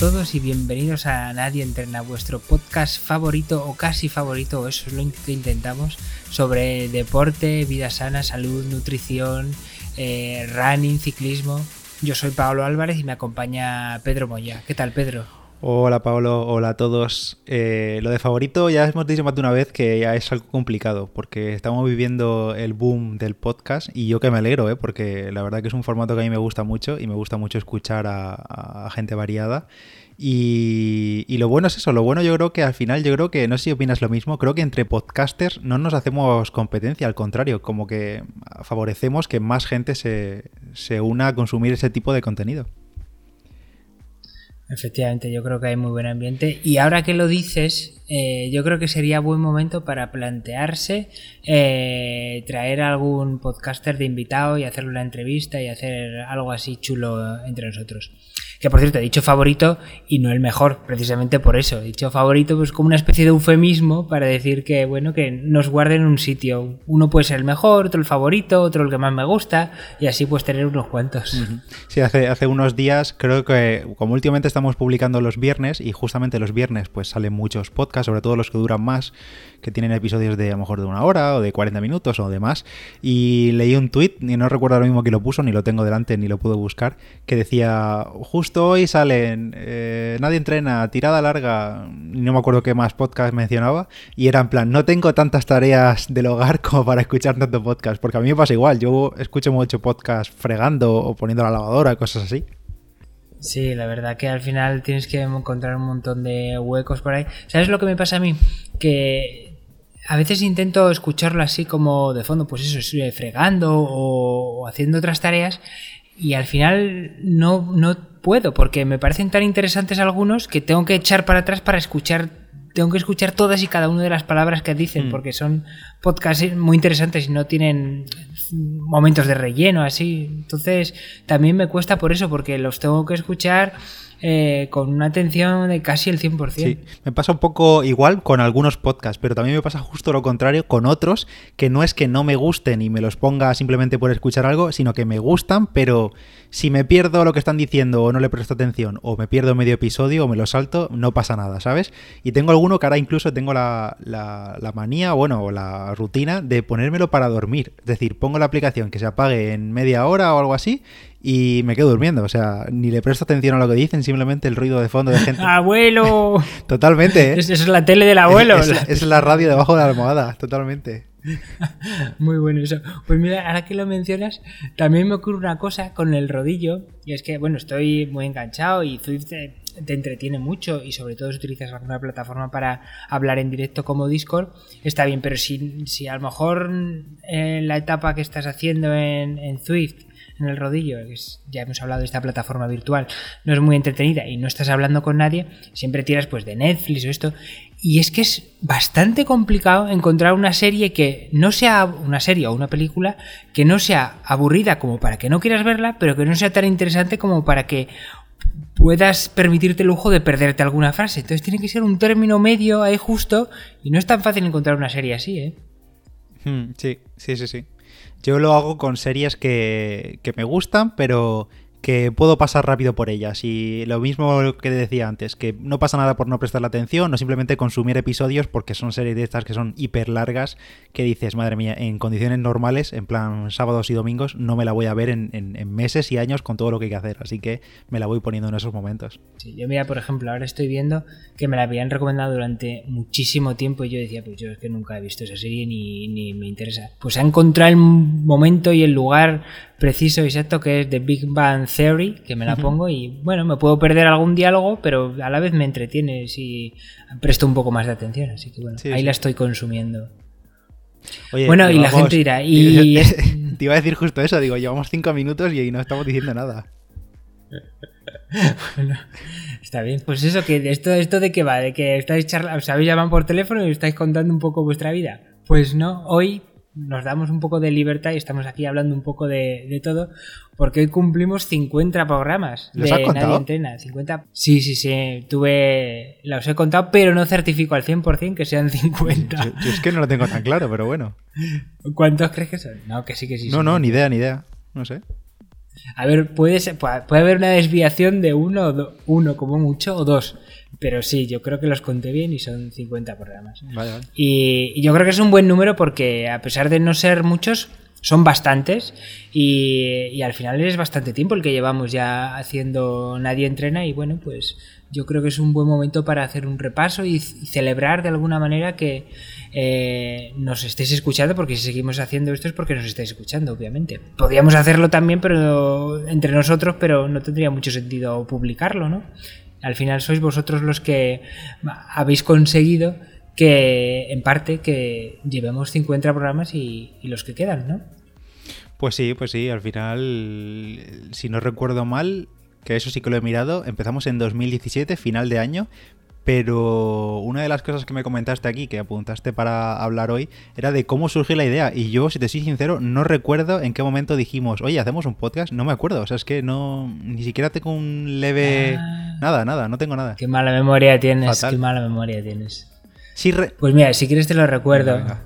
[0.00, 5.04] todos y bienvenidos a Nadie Entrena, vuestro podcast favorito o casi favorito, eso es lo
[5.26, 5.98] que intentamos,
[6.30, 9.50] sobre deporte, vida sana, salud, nutrición,
[9.98, 11.60] eh, running, ciclismo.
[12.00, 14.62] Yo soy Pablo Álvarez y me acompaña Pedro Moya.
[14.66, 15.39] ¿Qué tal, Pedro?
[15.62, 17.38] Hola Pablo, hola a todos.
[17.44, 20.46] Eh, lo de favorito ya hemos dicho más de una vez que ya es algo
[20.46, 24.76] complicado porque estamos viviendo el boom del podcast y yo que me alegro, ¿eh?
[24.76, 27.12] porque la verdad que es un formato que a mí me gusta mucho y me
[27.12, 29.68] gusta mucho escuchar a, gente variada.
[30.16, 33.30] Y, y, lo bueno es eso, lo bueno yo creo que al final, yo creo
[33.30, 37.06] que, no sé si opinas lo mismo, creo que entre podcasters no nos hacemos competencia,
[37.06, 38.22] al contrario, como que
[38.62, 42.66] favorecemos que más gente se, se una a consumir ese tipo de contenido.
[44.70, 46.60] Efectivamente, yo creo que hay muy buen ambiente.
[46.62, 51.08] Y ahora que lo dices, eh, yo creo que sería buen momento para plantearse
[51.44, 57.44] eh, traer algún podcaster de invitado y hacerle una entrevista y hacer algo así chulo
[57.44, 58.12] entre nosotros.
[58.60, 61.80] Que por cierto, he dicho favorito y no el mejor, precisamente por eso.
[61.80, 65.70] He dicho favorito pues como una especie de eufemismo para decir que, bueno, que nos
[65.70, 66.78] guarden un sitio.
[66.86, 70.08] Uno puede ser el mejor, otro el favorito, otro el que más me gusta y
[70.08, 71.42] así pues tener unos cuantos.
[71.88, 76.38] Sí, hace, hace unos días creo que como últimamente estamos publicando los viernes y justamente
[76.38, 79.14] los viernes pues salen muchos podcasts, sobre todo los que duran más,
[79.62, 82.28] que tienen episodios de a lo mejor de una hora o de 40 minutos o
[82.28, 82.66] demás.
[83.00, 85.82] Y leí un tweet, y no recuerdo ahora mismo que lo puso, ni lo tengo
[85.82, 91.88] delante, ni lo puedo buscar, que decía, justo hoy salen eh, Nadie entrena, tirada larga,
[91.90, 96.12] no me acuerdo qué más podcast mencionaba, y era en plan, no tengo tantas tareas
[96.12, 99.52] del hogar como para escuchar tanto podcast, porque a mí me pasa igual, yo escucho
[99.52, 102.44] mucho podcast fregando o poniendo la lavadora, cosas así.
[103.38, 107.26] Sí, la verdad que al final tienes que encontrar un montón de huecos por ahí.
[107.46, 108.36] ¿Sabes lo que me pasa a mí?
[108.78, 109.56] Que
[110.06, 112.80] a veces intento escucharlo así como de fondo, pues eso,
[113.16, 115.60] fregando o, o haciendo otras tareas
[116.20, 120.94] y al final no, no puedo porque me parecen tan interesantes algunos que tengo que
[120.94, 122.28] echar para atrás para escuchar
[122.74, 125.10] tengo que escuchar todas y cada una de las palabras que dicen mm.
[125.10, 125.64] porque son
[126.02, 128.04] podcasts muy interesantes y no tienen
[128.52, 130.94] momentos de relleno así entonces
[131.26, 133.72] también me cuesta por eso porque los tengo que escuchar
[134.22, 136.50] eh, con una atención de casi el 100%.
[136.50, 140.22] Sí, me pasa un poco igual con algunos podcasts, pero también me pasa justo lo
[140.22, 141.26] contrario con otros
[141.56, 144.72] que no es que no me gusten y me los ponga simplemente por escuchar algo,
[144.72, 146.12] sino que me gustan, pero
[146.50, 149.54] si me pierdo lo que están diciendo o no le presto atención o me pierdo
[149.54, 151.92] medio episodio o me lo salto, no pasa nada, ¿sabes?
[152.22, 156.62] Y tengo alguno que ahora incluso tengo la, la manía, bueno, o la rutina de
[156.62, 157.72] ponérmelo para dormir.
[157.78, 160.82] Es decir, pongo la aplicación que se apague en media hora o algo así
[161.22, 162.22] y me quedo durmiendo.
[162.22, 165.10] O sea, ni le presto atención a lo que dicen, simplemente el ruido de fondo
[165.10, 165.42] de gente.
[165.46, 166.42] ¡Abuelo!
[166.66, 167.34] Totalmente, ¿eh?
[167.38, 168.58] Es, es la tele del abuelo.
[168.58, 171.06] Es, la radio debajo de la almohada, totalmente.
[172.18, 172.80] Muy bueno eso.
[173.06, 174.40] Pues mira, ahora que lo mencionas,
[174.76, 176.86] también me ocurre una cosa con el rodillo.
[177.04, 181.32] Y es que, bueno, estoy muy enganchado y Swift te, entretiene mucho y sobre todo
[181.32, 184.50] si utilizas alguna plataforma para hablar en directo como Discord,
[184.84, 185.20] está bien.
[185.20, 186.70] Pero si, si a lo mejor
[187.22, 190.09] en la etapa que estás haciendo en, en Swift
[190.40, 190.98] en el rodillo,
[191.50, 193.06] ya hemos hablado de esta plataforma virtual,
[193.44, 197.04] no es muy entretenida y no estás hablando con nadie, siempre tiras pues de Netflix
[197.04, 197.34] o esto.
[197.82, 202.52] Y es que es bastante complicado encontrar una serie que no sea una serie o
[202.52, 203.16] una película
[203.54, 206.64] que no sea aburrida como para que no quieras verla, pero que no sea tan
[206.66, 207.88] interesante como para que
[208.74, 211.20] puedas permitirte el lujo de perderte alguna frase.
[211.20, 213.48] Entonces tiene que ser un término medio ahí justo
[213.82, 215.54] y no es tan fácil encontrar una serie así, ¿eh?
[216.44, 217.64] Hmm, sí, sí, sí, sí.
[218.22, 221.48] Yo lo hago con series que, que me gustan, pero
[221.80, 223.44] que puedo pasar rápido por ellas.
[223.44, 227.12] Y lo mismo que decía antes, que no pasa nada por no prestar la atención,
[227.12, 230.58] o simplemente consumir episodios porque son series de estas que son hiper largas,
[230.92, 234.72] que dices, madre mía, en condiciones normales, en plan sábados y domingos, no me la
[234.72, 235.30] voy a ver en,
[235.70, 237.16] meses y años con todo lo que hay que hacer.
[237.20, 239.20] Así que me la voy poniendo en esos momentos.
[239.36, 241.04] Sí, yo mira, por ejemplo, ahora estoy viendo
[241.36, 244.68] que me la habían recomendado durante muchísimo tiempo y yo decía, pues yo es que
[244.68, 246.90] nunca he visto esa serie ni me interesa.
[247.00, 249.44] Pues ha encontrado el momento y el lugar
[249.80, 253.44] preciso y exacto que es The Big Bang Theory, que me la pongo y bueno,
[253.46, 256.74] me puedo perder algún diálogo, pero a la vez me entretiene si
[257.20, 260.10] presto un poco más de atención, así que bueno, ahí la estoy consumiendo.
[261.32, 263.00] bueno, y la gente dirá, y...
[263.58, 266.72] Te iba a decir justo eso, digo, llevamos cinco minutos y no estamos diciendo nada.
[268.76, 268.98] bueno,
[269.62, 270.02] está bien.
[270.06, 273.10] Pues eso, que esto, esto de qué va, de que estáis charlando, os habéis llamado
[273.10, 275.20] por teléfono y estáis contando un poco vuestra vida.
[275.46, 276.40] Pues no, hoy
[276.74, 280.10] nos damos un poco de libertad y estamos aquí hablando un poco de, todo,
[280.56, 283.78] porque hoy cumplimos 50 programas de Nadie Entrena.
[283.78, 284.26] 50...
[284.32, 289.44] Sí, sí, sí, tuve, los he contado, pero no certifico al 100% que sean 50.
[289.44, 291.16] Yo, es que no lo tengo tan claro, pero bueno.
[291.94, 292.80] ¿Cuántos crees que son?
[292.86, 293.48] No, que sí, que sí.
[293.48, 294.44] No, no, ni idea, ni idea,
[294.74, 295.00] no sé.
[295.96, 299.96] A ver, puede, ser- puede haber una desviación de uno, o do- uno como mucho,
[299.96, 300.36] o dos.
[300.78, 303.60] Pero sí, yo creo que los conté bien y son 50 programas.
[303.74, 304.04] Vale, vale.
[304.14, 307.22] Y, y yo creo que es un buen número porque a pesar de no ser
[307.24, 307.68] muchos,
[308.00, 308.94] son bastantes
[309.32, 314.18] y, al final es bastante tiempo el que llevamos ya haciendo Nadie Entrena y bueno,
[314.22, 314.56] pues
[314.90, 318.38] yo creo que es un buen momento para hacer un repaso y celebrar de alguna
[318.38, 319.06] manera que
[319.52, 324.00] eh, nos estéis escuchando porque si seguimos haciendo esto es porque nos estáis escuchando, obviamente.
[324.16, 329.02] Podríamos hacerlo también pero entre nosotros, pero no tendría mucho sentido publicarlo, ¿no?
[329.62, 331.22] Al final sois vosotros los que
[331.94, 332.96] habéis conseguido
[333.40, 337.80] que, en parte, que llevemos 50 programas y, y los que quedan, ¿no?
[338.76, 340.78] Pues sí, pues sí, al final,
[341.12, 342.28] si no recuerdo mal,
[342.64, 345.68] que eso sí que lo he mirado, empezamos en 2017, final de año,
[346.22, 350.70] pero una de las cosas que me comentaste aquí, que apuntaste para hablar hoy, era
[350.70, 351.72] de cómo surgió la idea.
[351.74, 355.14] Y yo, si te soy sincero, no recuerdo en qué momento dijimos, oye, hacemos un
[355.14, 355.50] podcast.
[355.50, 358.76] No me acuerdo, o sea, es que no, ni siquiera tengo un leve...
[358.78, 359.16] Ah.
[359.18, 360.16] Nada, nada, no tengo nada.
[360.16, 361.52] Qué mala memoria tienes, Fatal.
[361.52, 362.69] qué mala memoria tienes.
[363.30, 364.94] Re- Pues mira, si quieres te lo recuerdo.
[364.96, 365.20] Venga, venga.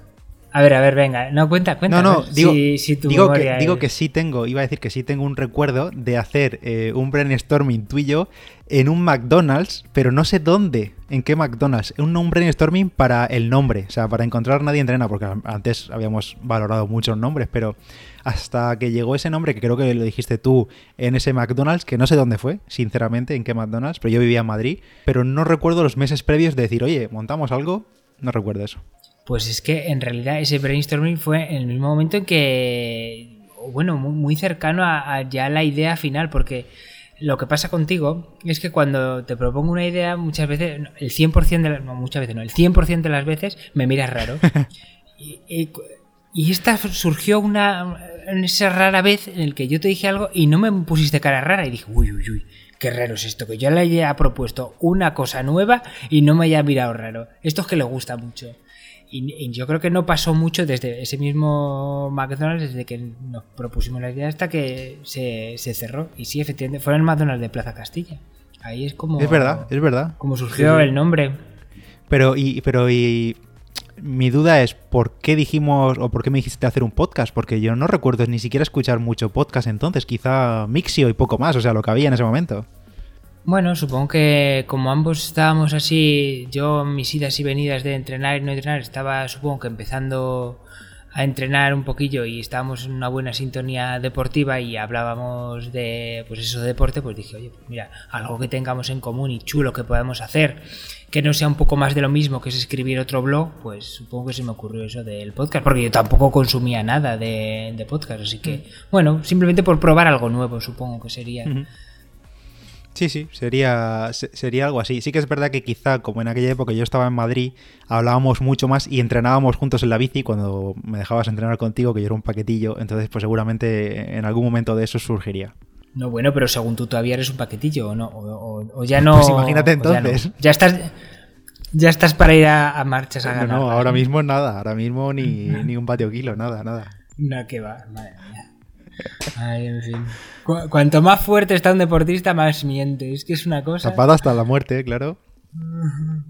[0.56, 1.33] A ver, a ver, venga.
[1.33, 2.01] No, cuenta, cuenta.
[2.01, 4.62] No, no, digo, si, si tu digo, que, digo es- que sí tengo, iba a
[4.62, 8.29] decir que sí tengo un recuerdo de hacer eh, un brainstorming tú y yo
[8.69, 11.93] en un McDonald's, pero no sé dónde, en qué McDonald's.
[11.99, 16.37] Un, un brainstorming para el nombre, o sea, para encontrar Nadie Entrena, porque antes habíamos
[16.41, 17.75] valorado muchos nombres, pero
[18.23, 20.69] hasta que llegó ese nombre, que creo que lo dijiste tú
[20.99, 24.41] en ese McDonald's, que no sé dónde fue, sinceramente, en qué McDonald's, pero yo vivía
[24.41, 27.87] en Madrid, pero no recuerdo los meses previos de decir, oye, montamos algo,
[28.21, 28.79] no recuerdo eso.
[29.25, 33.97] Pues es que en realidad ese brainstorming fue en el mismo momento en que, bueno,
[33.97, 36.67] muy, muy cercano a, a ya la idea final, porque
[37.21, 41.62] lo que pasa contigo es que cuando te propongo una idea, muchas veces, el 100%
[41.62, 44.38] de las, no, muchas veces no, el 100% de las veces me miras raro.
[45.19, 45.70] y, y,
[46.35, 47.97] y esta surgió una,
[48.27, 51.20] en esa rara vez en el que yo te dije algo y no me pusiste
[51.20, 52.47] cara rara y dije, uy, uy, uy.
[52.79, 56.47] Qué raro es esto, que yo le haya propuesto una cosa nueva y no me
[56.47, 57.29] haya mirado raro.
[57.43, 58.55] Esto es que le gusta mucho.
[59.17, 63.45] Y, y yo creo que no pasó mucho desde ese mismo McDonald's, desde que nos
[63.57, 66.09] propusimos la idea hasta que se, se cerró.
[66.17, 68.19] Y sí, efectivamente, fue en el McDonald's de Plaza Castilla.
[68.63, 69.21] Ahí es como.
[69.21, 70.15] Es verdad, es verdad.
[70.19, 70.89] Como surgió Sí, sí.
[70.89, 71.31] el nombre.
[72.09, 73.37] Pero y, pero y
[74.03, 77.61] mi duda es por qué dijimos o por qué me dijiste hacer un podcast, porque
[77.61, 81.61] yo no recuerdo ni siquiera escuchar mucho podcast entonces, quizá Mixio y poco más, o
[81.61, 82.67] sea, lo que había en ese momento.
[83.46, 88.41] Bueno, supongo que como ambos estábamos así, yo mis idas y venidas de entrenar y
[88.41, 90.61] no entrenar, estaba supongo que empezando
[91.12, 96.41] a entrenar un poquillo y estábamos en una buena sintonía deportiva y hablábamos de pues
[96.41, 99.75] eso de deporte, pues dije, oye, pues mira, algo que tengamos en común y chulo
[99.75, 100.62] que podamos hacer,
[101.11, 103.85] que no sea un poco más de lo mismo que es escribir otro blog, pues
[103.85, 107.85] supongo que se me ocurrió eso del podcast, porque yo tampoco consumía nada de, de
[107.85, 111.44] podcast, así que, bueno, simplemente por probar algo nuevo, supongo que sería.
[112.94, 115.00] Sí, sí, sería, se- sería algo así.
[115.00, 117.52] Sí que es verdad que quizá, como en aquella época yo estaba en Madrid,
[117.88, 122.00] hablábamos mucho más y entrenábamos juntos en la bici cuando me dejabas entrenar contigo, que
[122.00, 125.55] yo era un paquetillo, entonces pues seguramente en algún momento de eso surgiría.
[125.94, 128.06] No, bueno, pero según tú todavía eres un paquetillo, ¿o no?
[128.06, 129.14] O, o- o ya no.
[129.17, 129.91] Pues imagínate ya no.
[130.08, 130.31] entonces.
[130.38, 130.75] Ya, estás.
[131.73, 133.58] Ya estás para ir a, a marchas a No, ganar.
[133.58, 133.76] no, ¿vale?
[133.79, 136.91] ahora mismo nada, ahora mismo ni, ni un patio kilo, nada, nada.
[137.17, 138.33] No, que va, madre mía.
[139.36, 140.05] Ay, en fin.
[140.44, 143.13] Cu- cuanto más fuerte está un deportista, más miente.
[143.13, 143.91] Es que es una cosa.
[143.91, 145.19] Tapado hasta la muerte, claro.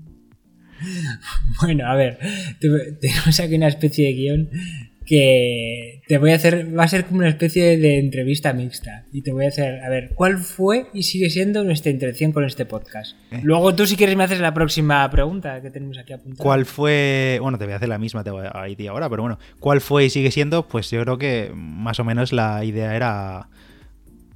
[1.61, 2.19] Bueno, a ver,
[2.61, 4.51] te- tenemos aquí una especie de guion
[5.07, 9.07] que te voy a hacer, va a ser como una especie de entrevista mixta.
[9.13, 12.45] Y te voy a hacer, a ver, ¿cuál fue y sigue siendo nuestra intención con
[12.45, 13.17] este podcast?
[13.31, 13.41] Eh.
[13.43, 16.43] Luego tú si quieres me haces la próxima pregunta que tenemos aquí apuntada.
[16.43, 17.39] ¿Cuál fue?
[17.41, 19.81] Bueno, te voy a hacer la misma te voy a ir ahora, pero bueno, ¿cuál
[19.81, 20.69] fue y sigue siendo?
[20.69, 23.49] Pues yo creo que más o menos la idea era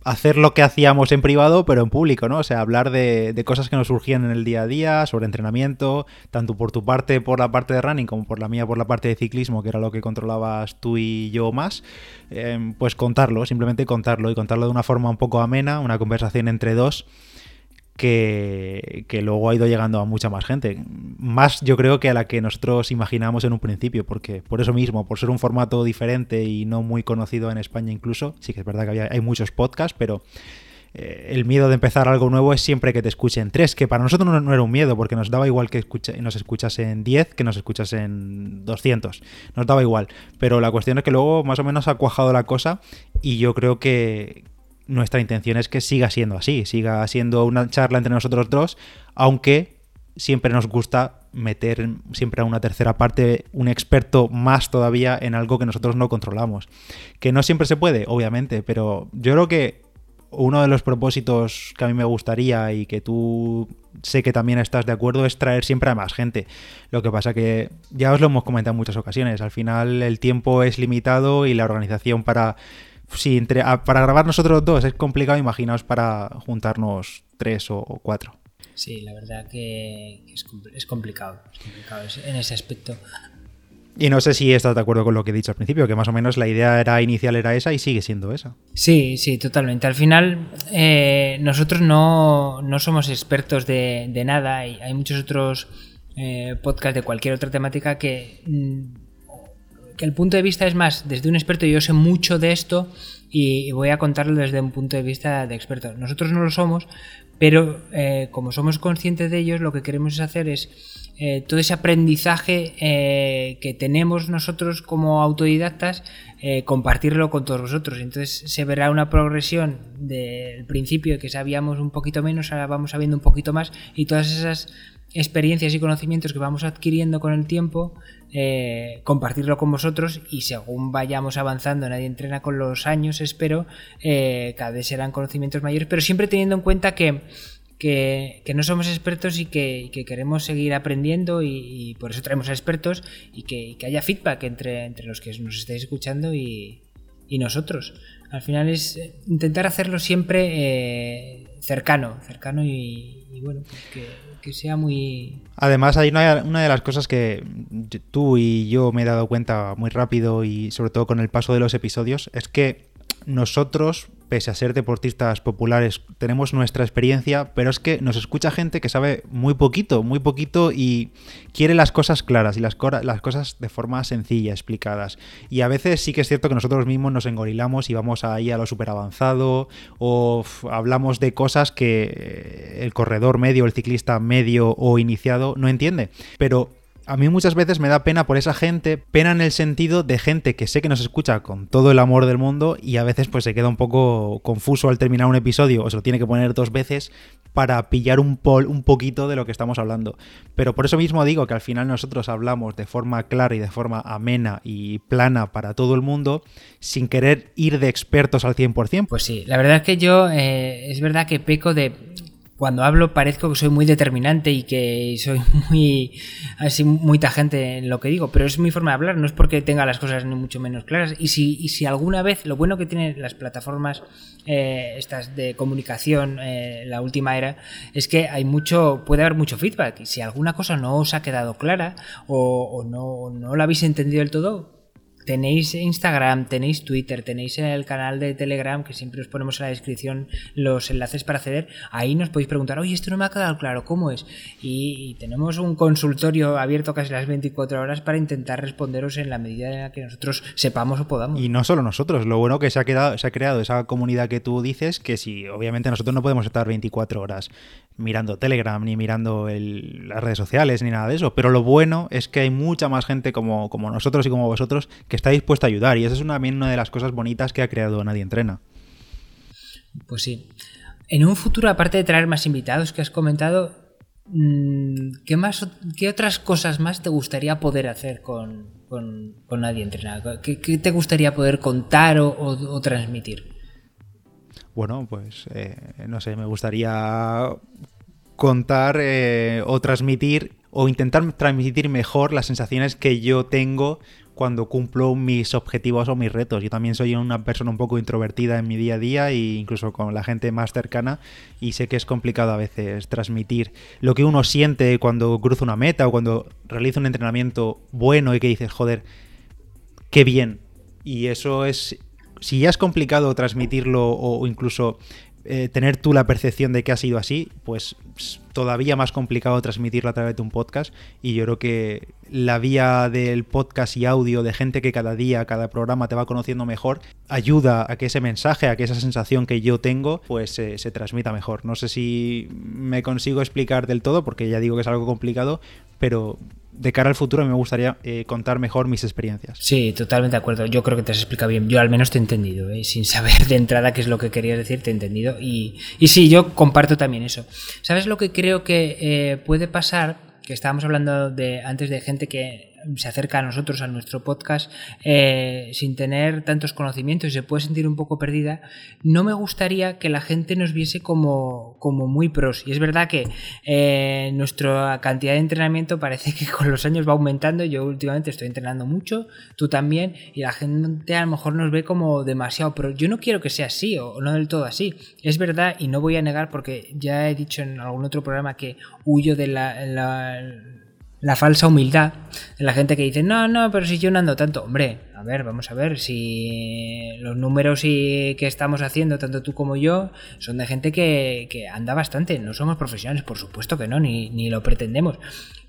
[0.04, 2.38] hacer lo que hacíamos en privado, pero en público, ¿no?
[2.38, 5.26] O sea, hablar de, de cosas que nos surgían en el día a día, sobre
[5.26, 8.78] entrenamiento, tanto por tu parte por la parte de running como por la mía por
[8.78, 11.82] la parte de ciclismo, que era lo que controlabas tú y yo más,
[12.30, 16.48] eh, pues contarlo, simplemente contarlo y contarlo de una forma un poco amena, una conversación
[16.48, 17.06] entre dos
[17.98, 20.82] que, que luego ha ido llegando a mucha más gente.
[21.18, 24.72] Más yo creo que a la que nosotros imaginamos en un principio, porque por eso
[24.72, 28.60] mismo, por ser un formato diferente y no muy conocido en España incluso, sí que
[28.60, 30.22] es verdad que había- hay muchos podcasts, pero
[30.94, 34.02] eh, el miedo de empezar algo nuevo es siempre que te escuchen tres, que para
[34.02, 35.84] nosotros no, era un miedo, porque nos daba igual que
[36.20, 39.22] nos escuchasen 10 que nos escuchasen 200,
[39.54, 42.44] nos daba igual, pero la cuestión es que luego más o menos ha cuajado la
[42.44, 42.80] cosa
[43.20, 44.44] y yo creo que
[44.88, 48.76] nuestra intención es que siga siendo así, siga siendo una charla entre nosotros dos,
[49.14, 49.78] aunque
[50.16, 55.58] siempre nos gusta meter siempre a una tercera parte, un experto más todavía en algo
[55.58, 56.68] que nosotros no controlamos.
[57.20, 59.82] Que no siempre se puede, obviamente, pero yo creo que
[60.30, 63.68] uno de los propósitos que a mí me gustaría y que tú
[64.02, 66.46] sé que también estás de acuerdo es traer siempre a más gente.
[66.90, 70.20] Lo que pasa que ya os lo hemos comentado en muchas ocasiones, al final el
[70.20, 72.56] tiempo es limitado y la organización para
[73.14, 78.36] si para grabar nosotros dos es complicado, imaginaos para juntarnos tres o, cuatro.
[78.74, 82.96] Sí, la verdad que es, complicado, es complicado en ese aspecto.
[84.00, 85.96] Y no sé si estás de acuerdo con lo que he dicho al principio, que
[85.96, 88.54] más o menos la idea era inicial era esa y sigue siendo esa.
[88.72, 89.88] Sí, sí, totalmente.
[89.88, 95.66] Al final, eh, nosotros no, somos expertos de, nada y hay muchos otros
[96.16, 99.07] eh, podcasts de cualquier otra temática que, mm,
[99.98, 101.66] que el punto de vista es más desde un experto.
[101.66, 102.88] Yo sé mucho de esto
[103.28, 105.92] y voy a contarlo desde un punto de vista de experto.
[105.92, 106.86] Nosotros no lo somos,
[107.38, 111.74] pero eh, como somos conscientes de ellos, lo que queremos hacer es eh, todo ese
[111.74, 116.04] aprendizaje eh, que tenemos nosotros como autodidactas,
[116.40, 117.98] eh, compartirlo con todos vosotros.
[117.98, 123.16] Entonces se verá una progresión del principio que sabíamos un poquito menos, ahora vamos sabiendo
[123.16, 124.72] un poquito más y todas esas
[125.12, 127.94] experiencias y conocimientos que vamos adquiriendo con el tiempo,
[129.04, 133.64] compartirlo con vosotros y según vayamos avanzando, nadie entrena con los años, espero,
[134.02, 137.22] cada vez serán conocimientos mayores, pero siempre teniendo en cuenta que
[137.78, 143.02] que, no somos expertos y que, queremos seguir aprendiendo y, por eso traemos a expertos
[143.32, 146.82] y que, haya feedback entre, los que nos estáis escuchando y,
[147.30, 147.94] nosotros.
[148.30, 154.04] Al final es eh, intentar hacerlo siempre eh, cercano, cercano y, bueno, pues
[154.42, 155.42] que, sea muy...
[155.56, 157.44] Además, hay una, una, de las cosas que
[158.10, 161.52] tú y yo me he dado cuenta muy rápido y sobre todo con el paso
[161.52, 162.88] de los episodios, es que
[163.26, 168.80] nosotros pese a ser deportistas populares, tenemos nuestra experiencia, pero es que nos escucha gente
[168.80, 171.10] que sabe muy poquito, muy poquito y
[171.52, 175.18] quiere las cosas claras y las, cosas de forma sencilla, explicadas.
[175.50, 178.50] Y a veces sí que es cierto que nosotros mismos nos engorilamos y vamos ahí
[178.50, 179.68] a lo súper avanzado
[179.98, 186.10] o hablamos de cosas que el corredor medio, el ciclista medio o iniciado no entiende.
[186.38, 186.70] Pero
[187.08, 190.18] a mí muchas veces me da pena por esa gente, pena en el sentido de
[190.18, 193.28] gente que sé que nos escucha con todo el amor del mundo y a veces
[193.28, 196.26] pues se queda un poco confuso al terminar un episodio o se lo tiene que
[196.26, 197.10] poner dos veces
[197.54, 200.18] para pillar un, pol, un poquito de lo que estamos hablando.
[200.54, 203.70] Pero por eso mismo digo que al final nosotros hablamos de forma clara y de
[203.70, 206.42] forma amena y plana para todo el mundo
[206.78, 209.06] sin querer ir de expertos al 100%.
[209.08, 211.94] Pues sí, la verdad es que yo eh, es verdad que peco de
[212.58, 216.20] cuando hablo parezco que soy muy determinante y que soy muy
[216.58, 219.32] así muy tajante en lo que digo, pero es mi forma de hablar, no es
[219.32, 221.14] porque tenga las cosas ni mucho menos claras.
[221.18, 224.02] Y si, y si alguna vez, lo bueno que tienen las plataformas
[224.44, 227.58] eh, estas de comunicación, eh, la última era,
[227.94, 230.00] es que hay mucho, puede haber mucho feedback.
[230.00, 231.94] Y si alguna cosa no os ha quedado clara
[232.26, 234.77] o, o no, no la habéis entendido del todo,
[235.28, 239.68] Tenéis Instagram, tenéis Twitter, tenéis el canal de Telegram, que siempre os ponemos en la
[239.68, 241.68] descripción los enlaces para acceder.
[241.90, 244.24] Ahí nos podéis preguntar, oye, esto no me ha quedado claro, ¿cómo es?
[244.62, 249.70] Y, tenemos un consultorio abierto casi las 24 horas para intentar responderos en la medida
[249.70, 251.38] en la que nosotros sepamos o podamos.
[251.38, 254.30] Y no solo nosotros, lo bueno que se ha, quedado, se ha creado esa comunidad
[254.30, 257.50] que tú dices, que si obviamente nosotros no podemos estar 24 horas
[257.98, 261.34] mirando Telegram, ni mirando las redes sociales, ni nada de eso.
[261.34, 264.88] Pero lo bueno es que hay mucha más gente como, como nosotros y como vosotros
[265.08, 265.98] que está dispuesta a ayudar.
[265.98, 268.60] Y esa es también una de las cosas bonitas que ha creado Nadie Entrena.
[270.06, 270.48] Pues sí.
[271.08, 273.96] En un futuro, aparte de traer más invitados que has comentado,
[274.26, 278.78] mm, ¿qué, más, qué otras cosas más te gustaría poder hacer con,
[279.50, 280.22] Nadie Entrena?
[280.42, 283.58] ¿Qué, te gustaría poder contar o transmitir?
[284.78, 285.74] bueno, pues eh,
[286.06, 287.48] no sé, me gustaría
[288.36, 293.98] contar eh, o transmitir o intentar transmitir mejor las sensaciones que yo tengo
[294.38, 296.62] cuando cumplo mis objetivos o mis retos.
[296.62, 299.92] Yo también soy una persona un poco introvertida en mi día a día e incluso
[299.92, 301.18] con la gente más cercana
[301.58, 305.74] y sé que es complicado a veces transmitir lo que uno siente cuando cruza una
[305.74, 309.02] meta o cuando realiza un entrenamiento bueno y que dices, joder,
[310.08, 310.60] qué bien.
[311.02, 311.98] Y eso es
[312.40, 315.00] si ya es complicado transmitirlo o, incluso
[315.50, 317.96] eh, tener tú la percepción de que ha sido así, pues
[318.52, 320.92] todavía más complicado transmitirlo a través de un podcast.
[321.22, 325.46] Y yo creo que la vía del podcast y audio de gente que cada día,
[325.46, 327.00] cada programa te va conociendo mejor,
[327.30, 331.32] ayuda a que ese mensaje, a que esa sensación que yo tengo, pues se transmita
[331.32, 331.64] mejor.
[331.64, 335.62] No sé si me consigo explicar del todo, porque ya digo que es algo complicado,
[335.98, 336.38] pero
[336.78, 339.58] de cara al futuro me gustaría eh, contar mejor mis experiencias.
[339.60, 340.66] Sí, totalmente de acuerdo.
[340.66, 341.68] Yo creo que te has explicado bien.
[341.68, 342.84] Yo al menos te he entendido, ¿eh?
[342.84, 345.36] sin saber de entrada qué es lo que querías decir, te he entendido.
[345.40, 347.44] Y, y sí, yo comparto también eso.
[347.82, 350.28] ¿Sabes lo que creo que eh, puede pasar?
[350.48, 354.70] que estábamos hablando de antes de gente que se acerca a nosotros, a nuestro podcast,
[355.04, 358.60] eh, sin tener tantos conocimientos y se puede sentir un poco perdida,
[359.02, 362.62] no me gustaría que la gente nos viese como, como muy pros.
[362.66, 363.28] Y es verdad que
[363.64, 367.64] eh, nuestra cantidad de entrenamiento parece que con los años va aumentando.
[367.64, 369.26] Yo últimamente estoy entrenando mucho,
[369.56, 372.90] tú también, y la gente a lo mejor nos ve como demasiado pro.
[372.90, 374.94] Yo no quiero que sea así o no del todo así.
[375.22, 378.54] Es verdad y no voy a negar porque ya he dicho en algún otro programa
[378.54, 380.40] que huyo de la la
[381.36, 382.12] falsa humildad
[382.58, 384.62] de la gente que dice, no, no, pero si yo no ando tanto.
[384.62, 389.52] Hombre, a ver, vamos a ver, si los números y que estamos haciendo, tanto tú
[389.52, 392.38] como yo, son de gente que, que anda bastante.
[392.38, 395.18] No somos profesionales, por supuesto que no, ni, ni lo pretendemos.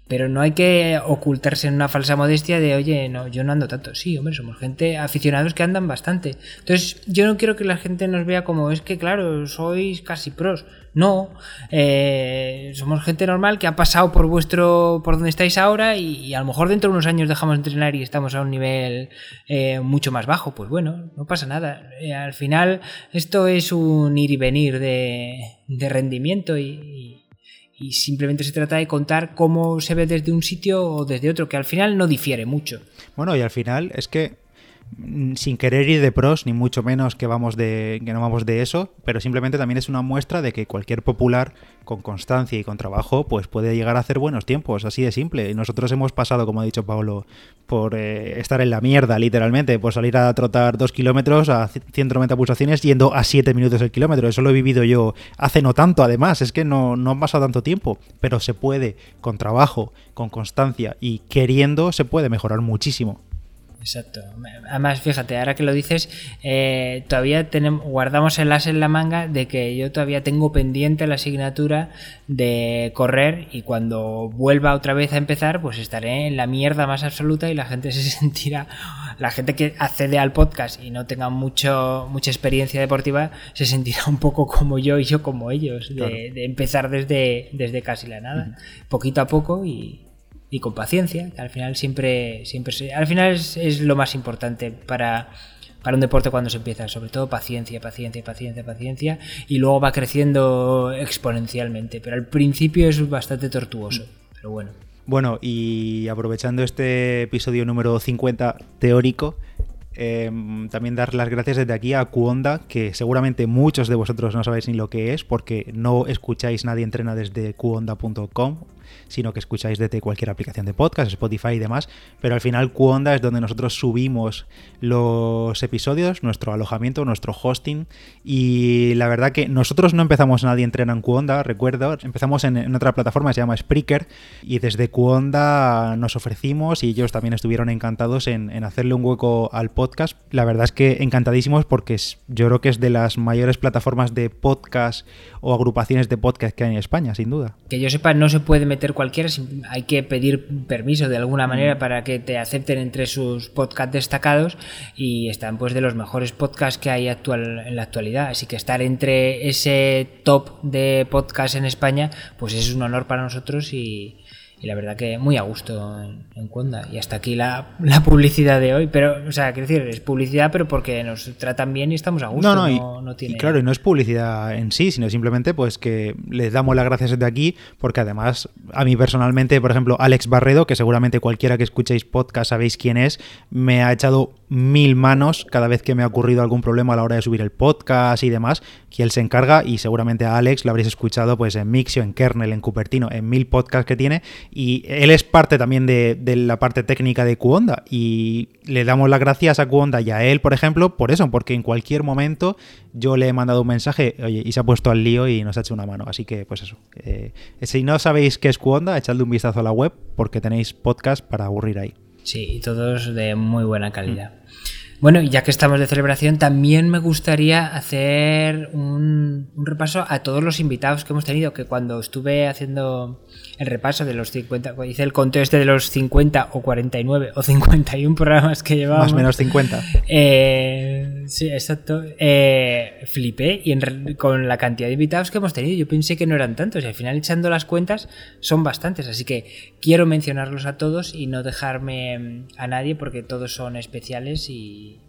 [0.08, 3.68] Pero no hay que ocultarse en una falsa modestia de, oye, no, yo no ando
[3.68, 3.94] tanto.
[3.94, 6.36] Sí, hombre, somos gente aficionados que andan bastante.
[6.58, 10.32] Entonces, yo no quiero que la gente nos vea como, es que, claro, sois casi
[10.32, 10.66] pros.
[10.94, 11.30] No,
[11.72, 16.40] eh, somos gente normal que ha pasado por vuestro, por donde estáis ahora y, a
[16.40, 19.10] lo mejor dentro de unos años dejamos de entrenar y estamos a un nivel
[19.48, 20.56] eh, mucho más bajo.
[20.56, 21.90] Pues bueno, no pasa nada.
[22.02, 22.82] Eh, al final,
[23.14, 27.24] esto es un ir y venir de, de rendimiento y
[27.92, 31.58] simplemente se trata de contar cómo se ve desde un sitio o desde otro, que
[31.58, 32.82] al final no difiere mucho.
[33.16, 34.49] Bueno, y al final es que
[35.36, 38.62] sin querer ir de pros, ni mucho menos que, vamos de, que no vamos de
[38.62, 41.54] eso, pero simplemente también es una muestra de que cualquier popular
[41.86, 45.50] con constancia y con trabajo pues puede llegar a hacer buenos tiempos, así de simple.
[45.50, 47.26] Y nosotros hemos pasado, como ha dicho Pablo,
[47.66, 52.36] por eh, estar en la mierda, literalmente, por salir a trotar dos kilómetros a 190
[52.36, 54.28] pulsaciones yendo a 7 minutos el kilómetro.
[54.28, 57.46] Eso lo he vivido yo hace no tanto, además, es que no, no ha pasado
[57.46, 63.22] tanto tiempo, pero se puede, con trabajo, con constancia y queriendo, se puede mejorar muchísimo.
[63.82, 64.22] Exacto.
[64.70, 66.10] Además, fíjate, ahora que lo dices,
[66.44, 71.08] eh, todavía tenemos, guardamos el as en la manga de que yo todavía tengo pendiente
[71.08, 71.90] la asignatura
[72.28, 77.04] de correr y cuando vuelva otra vez a empezar, pues estaré en la mierda más
[77.04, 78.68] absoluta y la gente se sentirá,
[79.18, 84.04] la gente que accede al podcast y no tenga mucho, mucha experiencia deportiva, se sentirá
[84.08, 88.58] un poco como yo y yo como ellos, de, empezar desde, desde casi la nada,
[88.90, 90.09] poquito a poco y,
[90.50, 95.30] y con paciencia, que al final siempre, siempre al final es, lo más importante para,
[95.84, 99.92] para un deporte cuando se empieza, sobre todo paciencia, paciencia, paciencia, paciencia, y luego va
[99.92, 104.72] creciendo exponencialmente, pero al principio es bastante tortuoso, pero bueno.
[105.06, 109.36] Bueno, y aprovechando este episodio número 50 teórico,
[110.02, 114.46] Em, también dar las gracias desde aquí a Cuonda, que seguramente muchos de vosotros no
[114.46, 118.60] sabéis ni lo que es, porque no escucháis Nadie Entrena desde cuonda.com,
[119.10, 121.90] sino que escucháis desde cualquier aplicación de podcast, Spotify y demás.
[122.22, 124.46] Pero al final Cuonda es donde nosotros subimos
[124.80, 127.88] los episodios, nuestro alojamiento, nuestro hosting.
[128.24, 131.98] Y la verdad que nosotros no empezamos Nadie Entrena en Cuonda, recuerdo.
[132.02, 134.08] Empezamos en, otra plataforma, se llama Spreaker.
[134.44, 139.72] Y desde Cuonda nos ofrecimos y ellos también estuvieron encantados en, hacerle un hueco al
[139.72, 144.14] podcast la verdad es que encantadísimos porque yo creo que es de las mayores plataformas
[144.14, 145.08] de podcast
[145.42, 147.56] o agrupaciones de podcast que hay en España, sin duda.
[147.70, 149.30] Que yo sepa, no se puede meter cualquiera,
[149.70, 151.50] hay que pedir permiso de alguna mm.
[151.50, 154.58] manera para que te acepten entre sus podcasts destacados
[154.94, 158.28] y están pues de los mejores podcasts que hay actual, en la actualidad.
[158.28, 163.24] Así que estar entre ese top de podcast en España, pues es un honor para
[163.24, 164.18] nosotros y,
[164.62, 166.50] y la verdad que muy a gusto en, en
[166.92, 168.88] Y hasta aquí la, publicidad de hoy.
[168.88, 172.28] Pero, o sea, quiero decir, es publicidad, pero porque nos tratan bien y estamos a
[172.28, 172.56] gusto.
[172.56, 176.52] No, no, y, claro, y no es publicidad en sí, sino simplemente pues que les
[176.52, 180.76] damos las gracias desde aquí, porque además, a mí personalmente, por ejemplo, Alex Barredo, que
[180.76, 183.20] seguramente cualquiera que escuchéis podcast sabéis quién es,
[183.50, 187.04] me ha echado mil manos cada vez que me ha ocurrido algún problema a la
[187.04, 190.66] hora de subir el podcast y demás, que él se encarga y seguramente a Alex
[190.66, 194.24] lo habréis escuchado pues en Mixio, en Kernel, en Cupertino, en mil podcasts que tiene
[194.52, 199.20] y él es parte también de, la parte técnica de Cuonda y le damos las
[199.20, 202.58] gracias a Cuonda y a él, por ejemplo, por eso, porque en cualquier momento
[202.94, 205.58] yo le he mandado un mensaje oye, y se ha puesto al lío y nos
[205.58, 206.78] ha hecho una mano, así que pues eso.
[206.96, 210.74] Eh, si no sabéis qué es Cuonda, echadle un vistazo a la web porque tenéis
[210.74, 211.94] podcast para aburrir ahí.
[212.30, 214.34] Sí, y todos de muy buena calidad.
[215.00, 220.60] Bueno, ya que estamos de celebración, también me gustaría hacer un, repaso a todos los
[220.60, 223.26] invitados que hemos tenido, que cuando estuve haciendo
[223.60, 227.44] el repaso de los 50, hice el conteo este de los 50 o 49 o
[227.44, 229.08] 51 programas que llevamos.
[229.08, 229.84] Más o menos 50.
[230.08, 232.02] Eh, sí, exacto.
[232.18, 236.36] Eh, flipé y con la cantidad de invitados que hemos tenido, yo pensé que no
[236.36, 238.08] eran tantos y al final echando las cuentas
[238.40, 243.54] son bastantes, así que quiero mencionarlos a todos y no dejarme a nadie porque todos
[243.54, 245.02] son especiales y,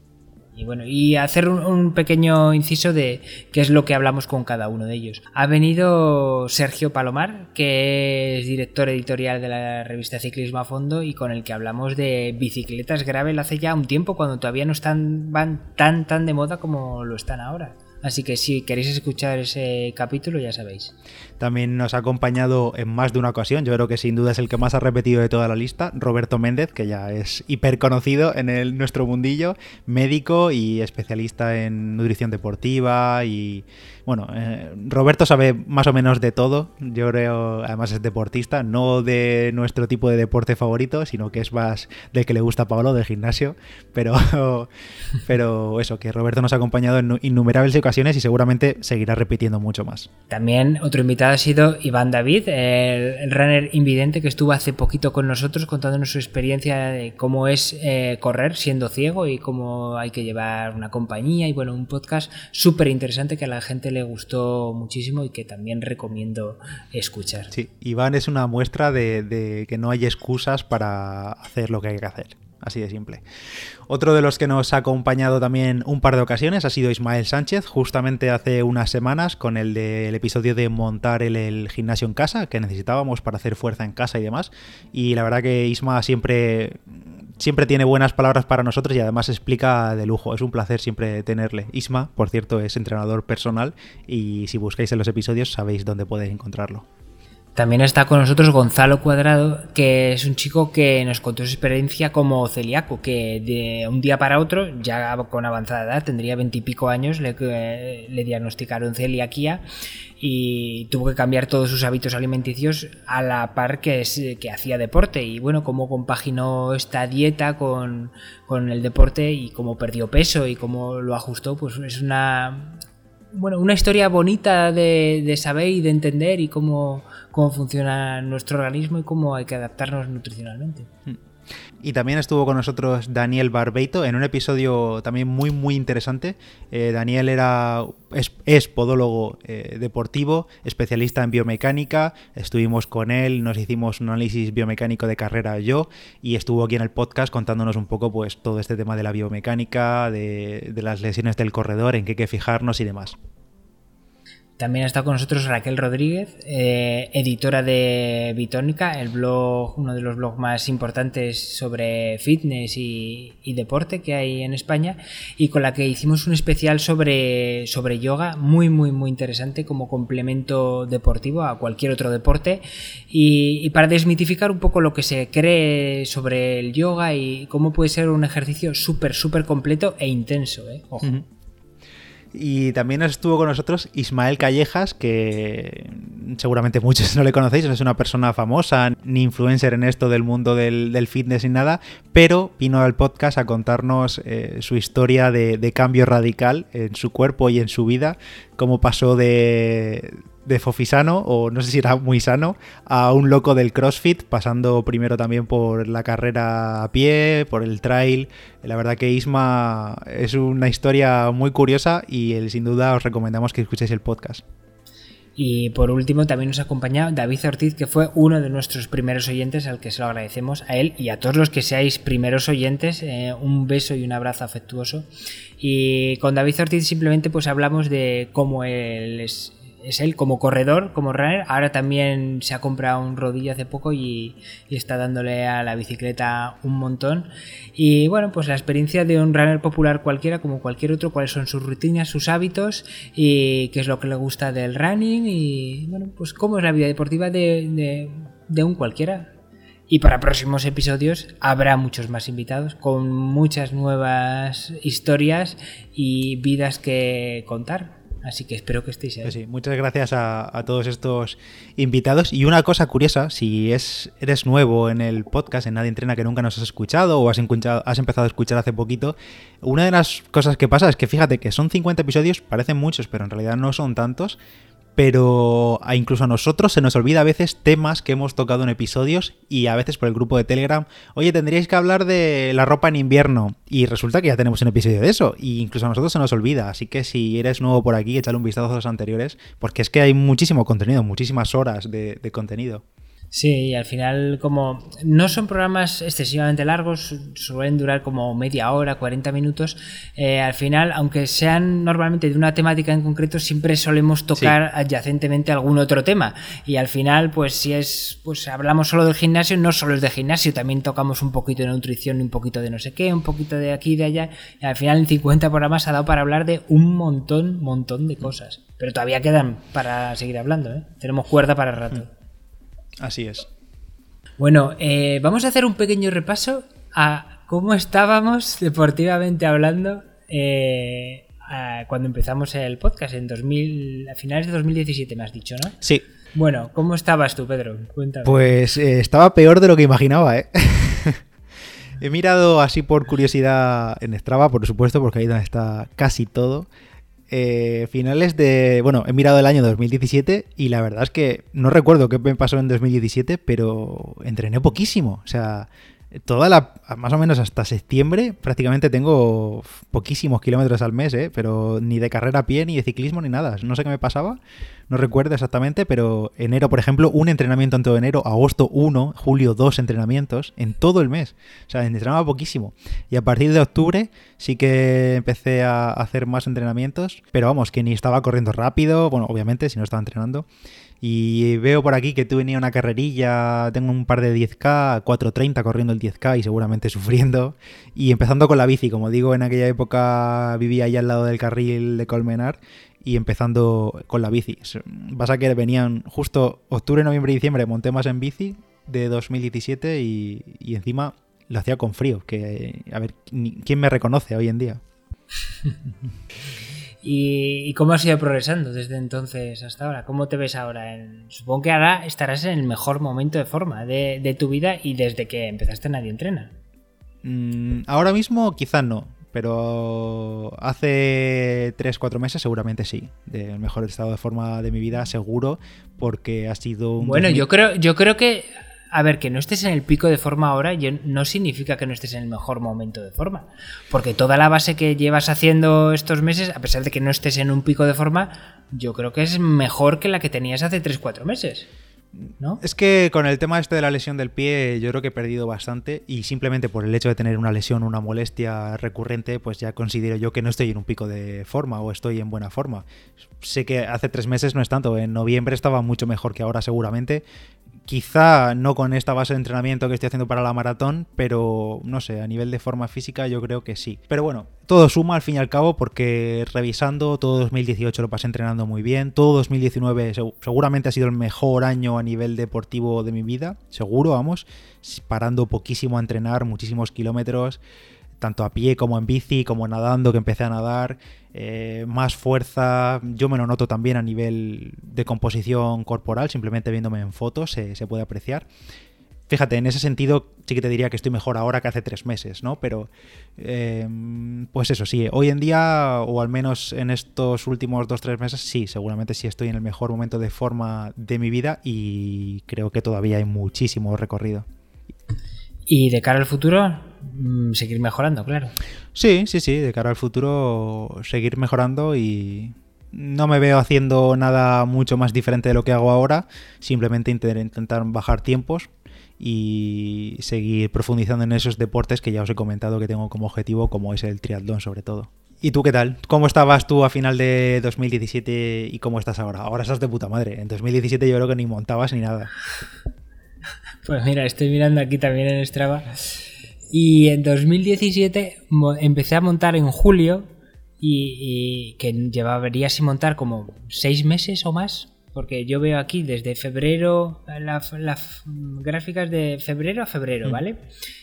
[0.60, 4.68] y bueno, y hacer un, pequeño inciso de qué es lo que hablamos con cada
[4.68, 5.22] uno de ellos.
[5.32, 11.14] Ha venido Sergio Palomar, que es director editorial de la revista Ciclismo a Fondo y
[11.14, 15.32] con el que hablamos de bicicletas gravel hace ya un tiempo, cuando todavía no están
[15.32, 17.74] van tan tan de moda como lo están ahora.
[18.02, 20.94] Así que si queréis escuchar ese capítulo, ya sabéis.
[21.38, 24.38] También nos ha acompañado en más de una ocasión, yo creo que sin duda es
[24.38, 27.78] el que más ha repetido de toda la lista, Roberto Méndez, que ya es hiper
[27.78, 33.64] conocido en nuestro mundillo, médico y especialista en nutrición deportiva y
[34.10, 39.02] bueno, eh, Roberto sabe más o menos de todo, yo creo, además es deportista, no
[39.02, 42.66] de nuestro tipo de deporte favorito, sino que es más del que le gusta a
[42.66, 43.54] Pablo, del gimnasio,
[43.94, 44.16] pero,
[45.28, 49.84] pero eso, que Roberto nos ha acompañado en innumerables ocasiones y seguramente seguirá repitiendo mucho
[49.84, 50.10] más.
[50.26, 55.28] También otro invitado ha sido Iván David, el, runner invidente que estuvo hace poquito con
[55.28, 60.24] nosotros contándonos su experiencia de cómo es eh, correr siendo ciego y cómo hay que
[60.24, 64.72] llevar una compañía y bueno, un podcast súper interesante que a la gente le gustó
[64.74, 66.58] muchísimo y que también recomiendo
[66.92, 67.52] escuchar.
[67.52, 71.98] Sí, Iván es una muestra de, que no hay excusas para hacer lo que hay
[71.98, 72.36] que hacer.
[72.60, 73.22] Así de simple.
[73.86, 77.24] Otro de los que nos ha acompañado también un par de ocasiones ha sido Ismael
[77.24, 82.48] Sánchez, justamente hace unas semanas con el del episodio de montar el, gimnasio en casa,
[82.48, 84.52] que necesitábamos para hacer fuerza en casa y demás.
[84.92, 86.74] Y la verdad que Isma siempre
[87.40, 90.34] siempre tiene buenas palabras para nosotros y además explica de lujo.
[90.34, 91.66] Es un placer siempre tenerle.
[91.72, 93.74] Isma, por cierto, es entrenador personal
[94.06, 96.84] y si buscáis en los episodios sabéis dónde podéis encontrarlo.
[97.60, 102.10] También está con nosotros Gonzalo Cuadrado, que es un chico que nos contó su experiencia
[102.10, 107.20] como celíaco, que de un día para otro, ya con avanzada edad, tendría veintipico años,
[107.20, 109.60] le, eh, diagnosticaron celiaquía
[110.18, 114.04] y tuvo que cambiar todos sus hábitos alimenticios a la par que,
[114.40, 115.22] que hacía deporte.
[115.22, 118.10] Y bueno, cómo compaginó esta dieta con,
[118.50, 122.78] el deporte y cómo perdió peso y cómo lo ajustó, pues es una,
[123.32, 128.58] bueno, una historia bonita de, de saber y de entender y cómo, cómo funciona nuestro
[128.58, 130.84] organismo y cómo hay que adaptarnos nutricionalmente.
[131.06, 131.29] Mm.
[131.82, 136.36] Y también estuvo con nosotros Daniel Barbeito en un episodio también muy muy interesante.
[136.70, 142.14] Eh, Daniel era es, podólogo eh, deportivo, especialista en biomecánica.
[142.34, 145.88] Estuvimos con él, nos hicimos un análisis biomecánico de carrera yo
[146.22, 149.12] y estuvo aquí en el podcast contándonos un poco pues todo este tema de la
[149.12, 153.16] biomecánica, de, de las lesiones del corredor, en qué hay que fijarnos y demás.
[154.60, 160.16] También está con nosotros Raquel Rodríguez, eh, editora de Bitónica, el blog, uno de los
[160.16, 164.98] blogs más importantes sobre fitness y, deporte que hay en España,
[165.38, 169.88] y con la que hicimos un especial sobre, sobre yoga, muy, muy, muy interesante como
[169.88, 172.60] complemento deportivo a cualquier otro deporte,
[173.08, 177.88] y, para desmitificar un poco lo que se cree sobre el yoga y cómo puede
[177.88, 180.68] ser un ejercicio súper, súper completo e intenso.
[180.68, 180.82] ¿eh?
[182.32, 185.90] Y también estuvo con nosotros Ismael Callejas, que
[186.36, 190.22] seguramente muchos no le conocéis, no es una persona famosa ni influencer en esto del
[190.22, 191.80] mundo del, fitness ni nada,
[192.12, 197.48] pero vino al podcast a contarnos eh, su historia de, cambio radical en su cuerpo
[197.48, 198.18] y en su vida,
[198.60, 200.12] cómo pasó de,
[200.44, 204.84] de Fofisano, o no sé si era muy sano, a un loco del CrossFit, pasando
[204.84, 208.28] primero también por la carrera a pie, por el trail.
[208.62, 213.62] La verdad que Isma es una historia muy curiosa y sin duda os recomendamos que
[213.62, 214.44] escuchéis el podcast.
[215.36, 219.66] Y por último también nos acompaña David Ortiz, que fue uno de nuestros primeros oyentes,
[219.66, 223.02] al que se lo agradecemos a él y a todos los que seáis primeros oyentes.
[223.02, 225.04] Eh, un beso y un abrazo afectuoso.
[225.58, 229.52] Y con David Ortiz simplemente pues hablamos de cómo él es
[229.84, 231.44] es él como corredor, como runner.
[231.48, 234.36] Ahora también se ha comprado un rodillo hace poco y,
[234.68, 237.26] está dándole a la bicicleta un montón.
[237.74, 241.46] Y bueno, pues la experiencia de un runner popular cualquiera, como cualquier otro, cuáles son
[241.46, 246.10] sus rutinas, sus hábitos y qué es lo que le gusta del running y bueno,
[246.16, 248.10] pues cómo es la vida deportiva de,
[248.48, 249.32] de un cualquiera.
[249.92, 255.56] Y para próximos episodios habrá muchos más invitados con muchas nuevas historias
[255.92, 257.99] y vidas que contar.
[258.22, 259.22] Así que espero que estéis ahí.
[259.22, 261.38] Pues sí, muchas gracias a, todos estos
[261.76, 262.32] invitados.
[262.32, 266.24] Y una cosa curiosa, si es, eres nuevo en el podcast, en Nadie Entrena, que
[266.24, 269.16] nunca nos has escuchado o has, has empezado a escuchar hace poquito,
[269.62, 273.08] una de las cosas que pasa es que fíjate que son 50 episodios, parecen muchos,
[273.08, 274.38] pero en realidad no son tantos
[275.02, 279.32] pero incluso a nosotros se nos olvida a veces temas que hemos tocado en episodios
[279.48, 280.84] y a veces por el grupo de Telegram,
[281.14, 284.68] oye, tendríais que hablar de la ropa en invierno y resulta que ya tenemos un
[284.68, 287.82] episodio de eso y incluso a nosotros se nos olvida, así que si eres nuevo
[287.82, 291.54] por aquí, échale un vistazo a los anteriores porque es que hay muchísimo contenido, muchísimas
[291.54, 292.82] horas de, contenido.
[293.32, 298.96] Sí, y al final como no son programas excesivamente largos, suelen durar como media hora,
[298.96, 299.76] 40 minutos,
[300.16, 305.52] eh, al final, aunque sean normalmente de una temática en concreto, siempre solemos tocar adyacentemente
[305.52, 306.34] algún otro tema.
[306.66, 310.10] Y al final, pues si es, pues hablamos solo del gimnasio, no solo es de
[310.10, 313.54] gimnasio, también tocamos un poquito de nutrición, un poquito de no sé qué, un poquito
[313.54, 314.30] de aquí y de allá.
[314.60, 318.16] Y al final en 50 programas ha dado para hablar de un montón, montón de
[318.16, 318.62] cosas.
[318.76, 320.82] Pero todavía quedan para seguir hablando, ¿eh?
[320.98, 322.19] Tenemos cuerda para el rato.
[323.00, 323.48] Así es.
[324.38, 331.26] Bueno, eh, vamos a hacer un pequeño repaso a cómo estábamos deportivamente hablando eh,
[331.88, 335.70] cuando empezamos el podcast en 2000, a finales de 2017, me has dicho, ¿no?
[335.80, 336.00] Sí.
[336.34, 337.76] Bueno, ¿cómo estabas tú, Pedro?
[337.92, 338.24] Cuéntame.
[338.24, 340.46] Pues eh, estaba peor de lo que imaginaba, ¿eh?
[342.00, 346.66] He mirado así por curiosidad en Strava, por supuesto, porque ahí está casi todo.
[347.32, 348.80] Eh, finales de.
[348.82, 352.34] Bueno, he mirado el año 2017 y la verdad es que no recuerdo qué me
[352.34, 355.20] pasó en 2017, pero entrené poquísimo.
[355.24, 355.68] O sea,
[356.24, 356.74] toda la.
[356.96, 359.62] más o menos hasta septiembre prácticamente tengo
[359.92, 361.30] poquísimos kilómetros al mes, ¿eh?
[361.32, 363.56] Pero ni de carrera a pie, ni de ciclismo, ni nada.
[363.62, 364.40] No sé qué me pasaba
[364.90, 369.54] no recuerdo exactamente, pero enero, por ejemplo, un entrenamiento en todo enero, agosto uno, julio
[369.54, 371.36] dos entrenamientos en todo el mes.
[371.68, 372.74] O sea, entrenaba poquísimo.
[373.08, 377.84] Y a partir de octubre sí que empecé a hacer más entrenamientos, pero vamos, que
[377.84, 380.44] ni estaba corriendo rápido, bueno, obviamente, si no estaba entrenando.
[381.00, 385.62] Y veo por aquí que tú venía una carrerilla, tengo un par de 10K, 4.30
[385.62, 387.56] corriendo el 10K y seguramente sufriendo.
[387.94, 391.38] Y empezando con la bici, como digo, en aquella época vivía ahí al lado del
[391.38, 392.60] carril de Colmenar
[393.02, 394.58] y empezando con la bici.
[395.16, 400.44] Pasa que venían justo octubre, noviembre y diciembre, monté más en bici de 2017 y,
[400.58, 401.14] y encima
[401.48, 403.14] lo hacía con frío, que a ver,
[403.64, 404.80] ¿quién me reconoce hoy en día?
[407.02, 410.04] ¿Y, cómo has ido progresando desde entonces hasta ahora?
[410.04, 410.98] ¿Cómo te ves ahora?
[411.28, 415.26] supongo que ahora estarás en el mejor momento de forma de, tu vida y desde
[415.26, 416.50] que empezaste nadie entrena.
[417.22, 424.16] Mm, ahora mismo quizás no pero hace 3-4 meses seguramente sí, del mejor estado de
[424.16, 425.58] forma de mi vida, seguro,
[425.98, 427.06] porque ha sido un...
[427.06, 428.44] Bueno, yo creo, yo creo que,
[428.90, 430.72] a ver, que no estés en el pico de forma ahora
[431.04, 433.46] no significa que no estés en el mejor momento de forma,
[433.90, 437.38] porque toda la base que llevas haciendo estos meses, a pesar de que no estés
[437.38, 440.82] en un pico de forma, yo creo que es mejor que la que tenías hace
[440.82, 441.68] 3-4 meses.
[442.62, 445.12] Es que con el tema este de la lesión del pie yo creo que he
[445.12, 449.58] perdido bastante y simplemente por el hecho de tener una lesión, una molestia recurrente, pues
[449.58, 452.50] ya considero yo que no estoy en un pico de forma o estoy en buena
[452.50, 452.84] forma.
[453.40, 456.62] Sé que hace tres meses no es tanto, en noviembre estaba mucho mejor que ahora
[456.62, 457.22] seguramente
[457.84, 462.00] Quizá no con esta base de entrenamiento que estoy haciendo para la maratón, pero no
[462.00, 463.98] sé, a nivel de forma física yo creo que sí.
[464.06, 468.28] Pero bueno, todo suma al fin y al cabo porque revisando todo 2018 lo pasé
[468.28, 473.10] entrenando muy bien, todo 2019 seguramente ha sido el mejor año a nivel deportivo de
[473.10, 474.46] mi vida, seguro, vamos,
[475.08, 477.60] parando poquísimo a entrenar, muchísimos kilómetros
[478.20, 480.98] tanto a pie como en bici, como nadando, que empecé a nadar,
[481.34, 487.00] eh, más fuerza, yo me lo noto también a nivel de composición corporal, simplemente viéndome
[487.00, 488.46] en fotos se, puede apreciar.
[489.28, 492.04] Fíjate, en ese sentido sí que te diría que estoy mejor ahora que hace tres
[492.04, 492.58] meses, ¿no?
[492.58, 492.90] Pero,
[493.36, 498.18] em, pues eso, sí, hoy en día, o al menos en estos últimos dos, tres
[498.18, 502.40] meses, sí, seguramente sí estoy en el mejor momento de forma de mi vida y
[502.46, 504.44] creo que todavía hay muchísimo recorrido.
[505.64, 506.89] ¿Y de cara al futuro?
[507.02, 508.48] Mm, seguir mejorando, claro.
[508.92, 512.54] Sí, sí, sí, de cara al futuro seguir mejorando y
[512.92, 516.26] no me veo haciendo nada mucho más diferente de lo que hago ahora,
[516.58, 518.68] simplemente intentar bajar tiempos
[519.18, 523.68] y seguir profundizando en esos deportes que ya os he comentado que tengo como objetivo,
[523.68, 525.10] como es el triatlón sobre todo.
[525.42, 525.96] ¿Y tú qué tal?
[526.06, 529.40] ¿Cómo estabas tú a final de 2017 y cómo estás ahora?
[529.40, 530.40] Ahora estás de puta madre.
[530.40, 532.28] En 2017 yo creo que ni montabas ni nada.
[533.86, 535.82] Pues mira, estoy mirando aquí también en Strava
[536.72, 538.38] y en 2017
[538.80, 540.24] empecé a montar en julio
[540.78, 544.92] y, que llevaría sin montar como seis meses o más.
[545.12, 550.32] Porque yo veo aquí desde febrero, las gráficas de febrero a febrero, mm.
[550.32, 550.56] ¿vale?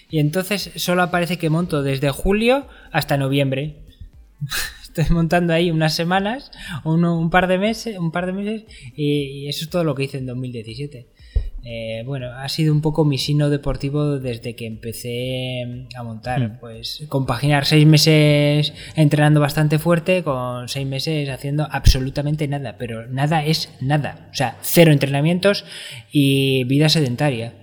[0.10, 3.84] Y entonces solo aparece que monto desde julio hasta noviembre.
[4.82, 6.52] Estoy montando ahí unas semanas,
[6.86, 8.64] un par de meses, un par de meses,
[8.96, 11.08] y eso es todo lo que hice en 2017.
[11.70, 16.40] Eh, bueno, ha sido un poco mi sino deportivo desde que empecé a montar.
[16.40, 16.60] Hmm.
[16.62, 23.44] Pues compaginar seis meses entrenando bastante fuerte con seis meses haciendo absolutamente nada, pero nada
[23.44, 24.30] es nada.
[24.32, 25.66] O sea, cero entrenamientos
[26.10, 27.54] y vida sedentaria.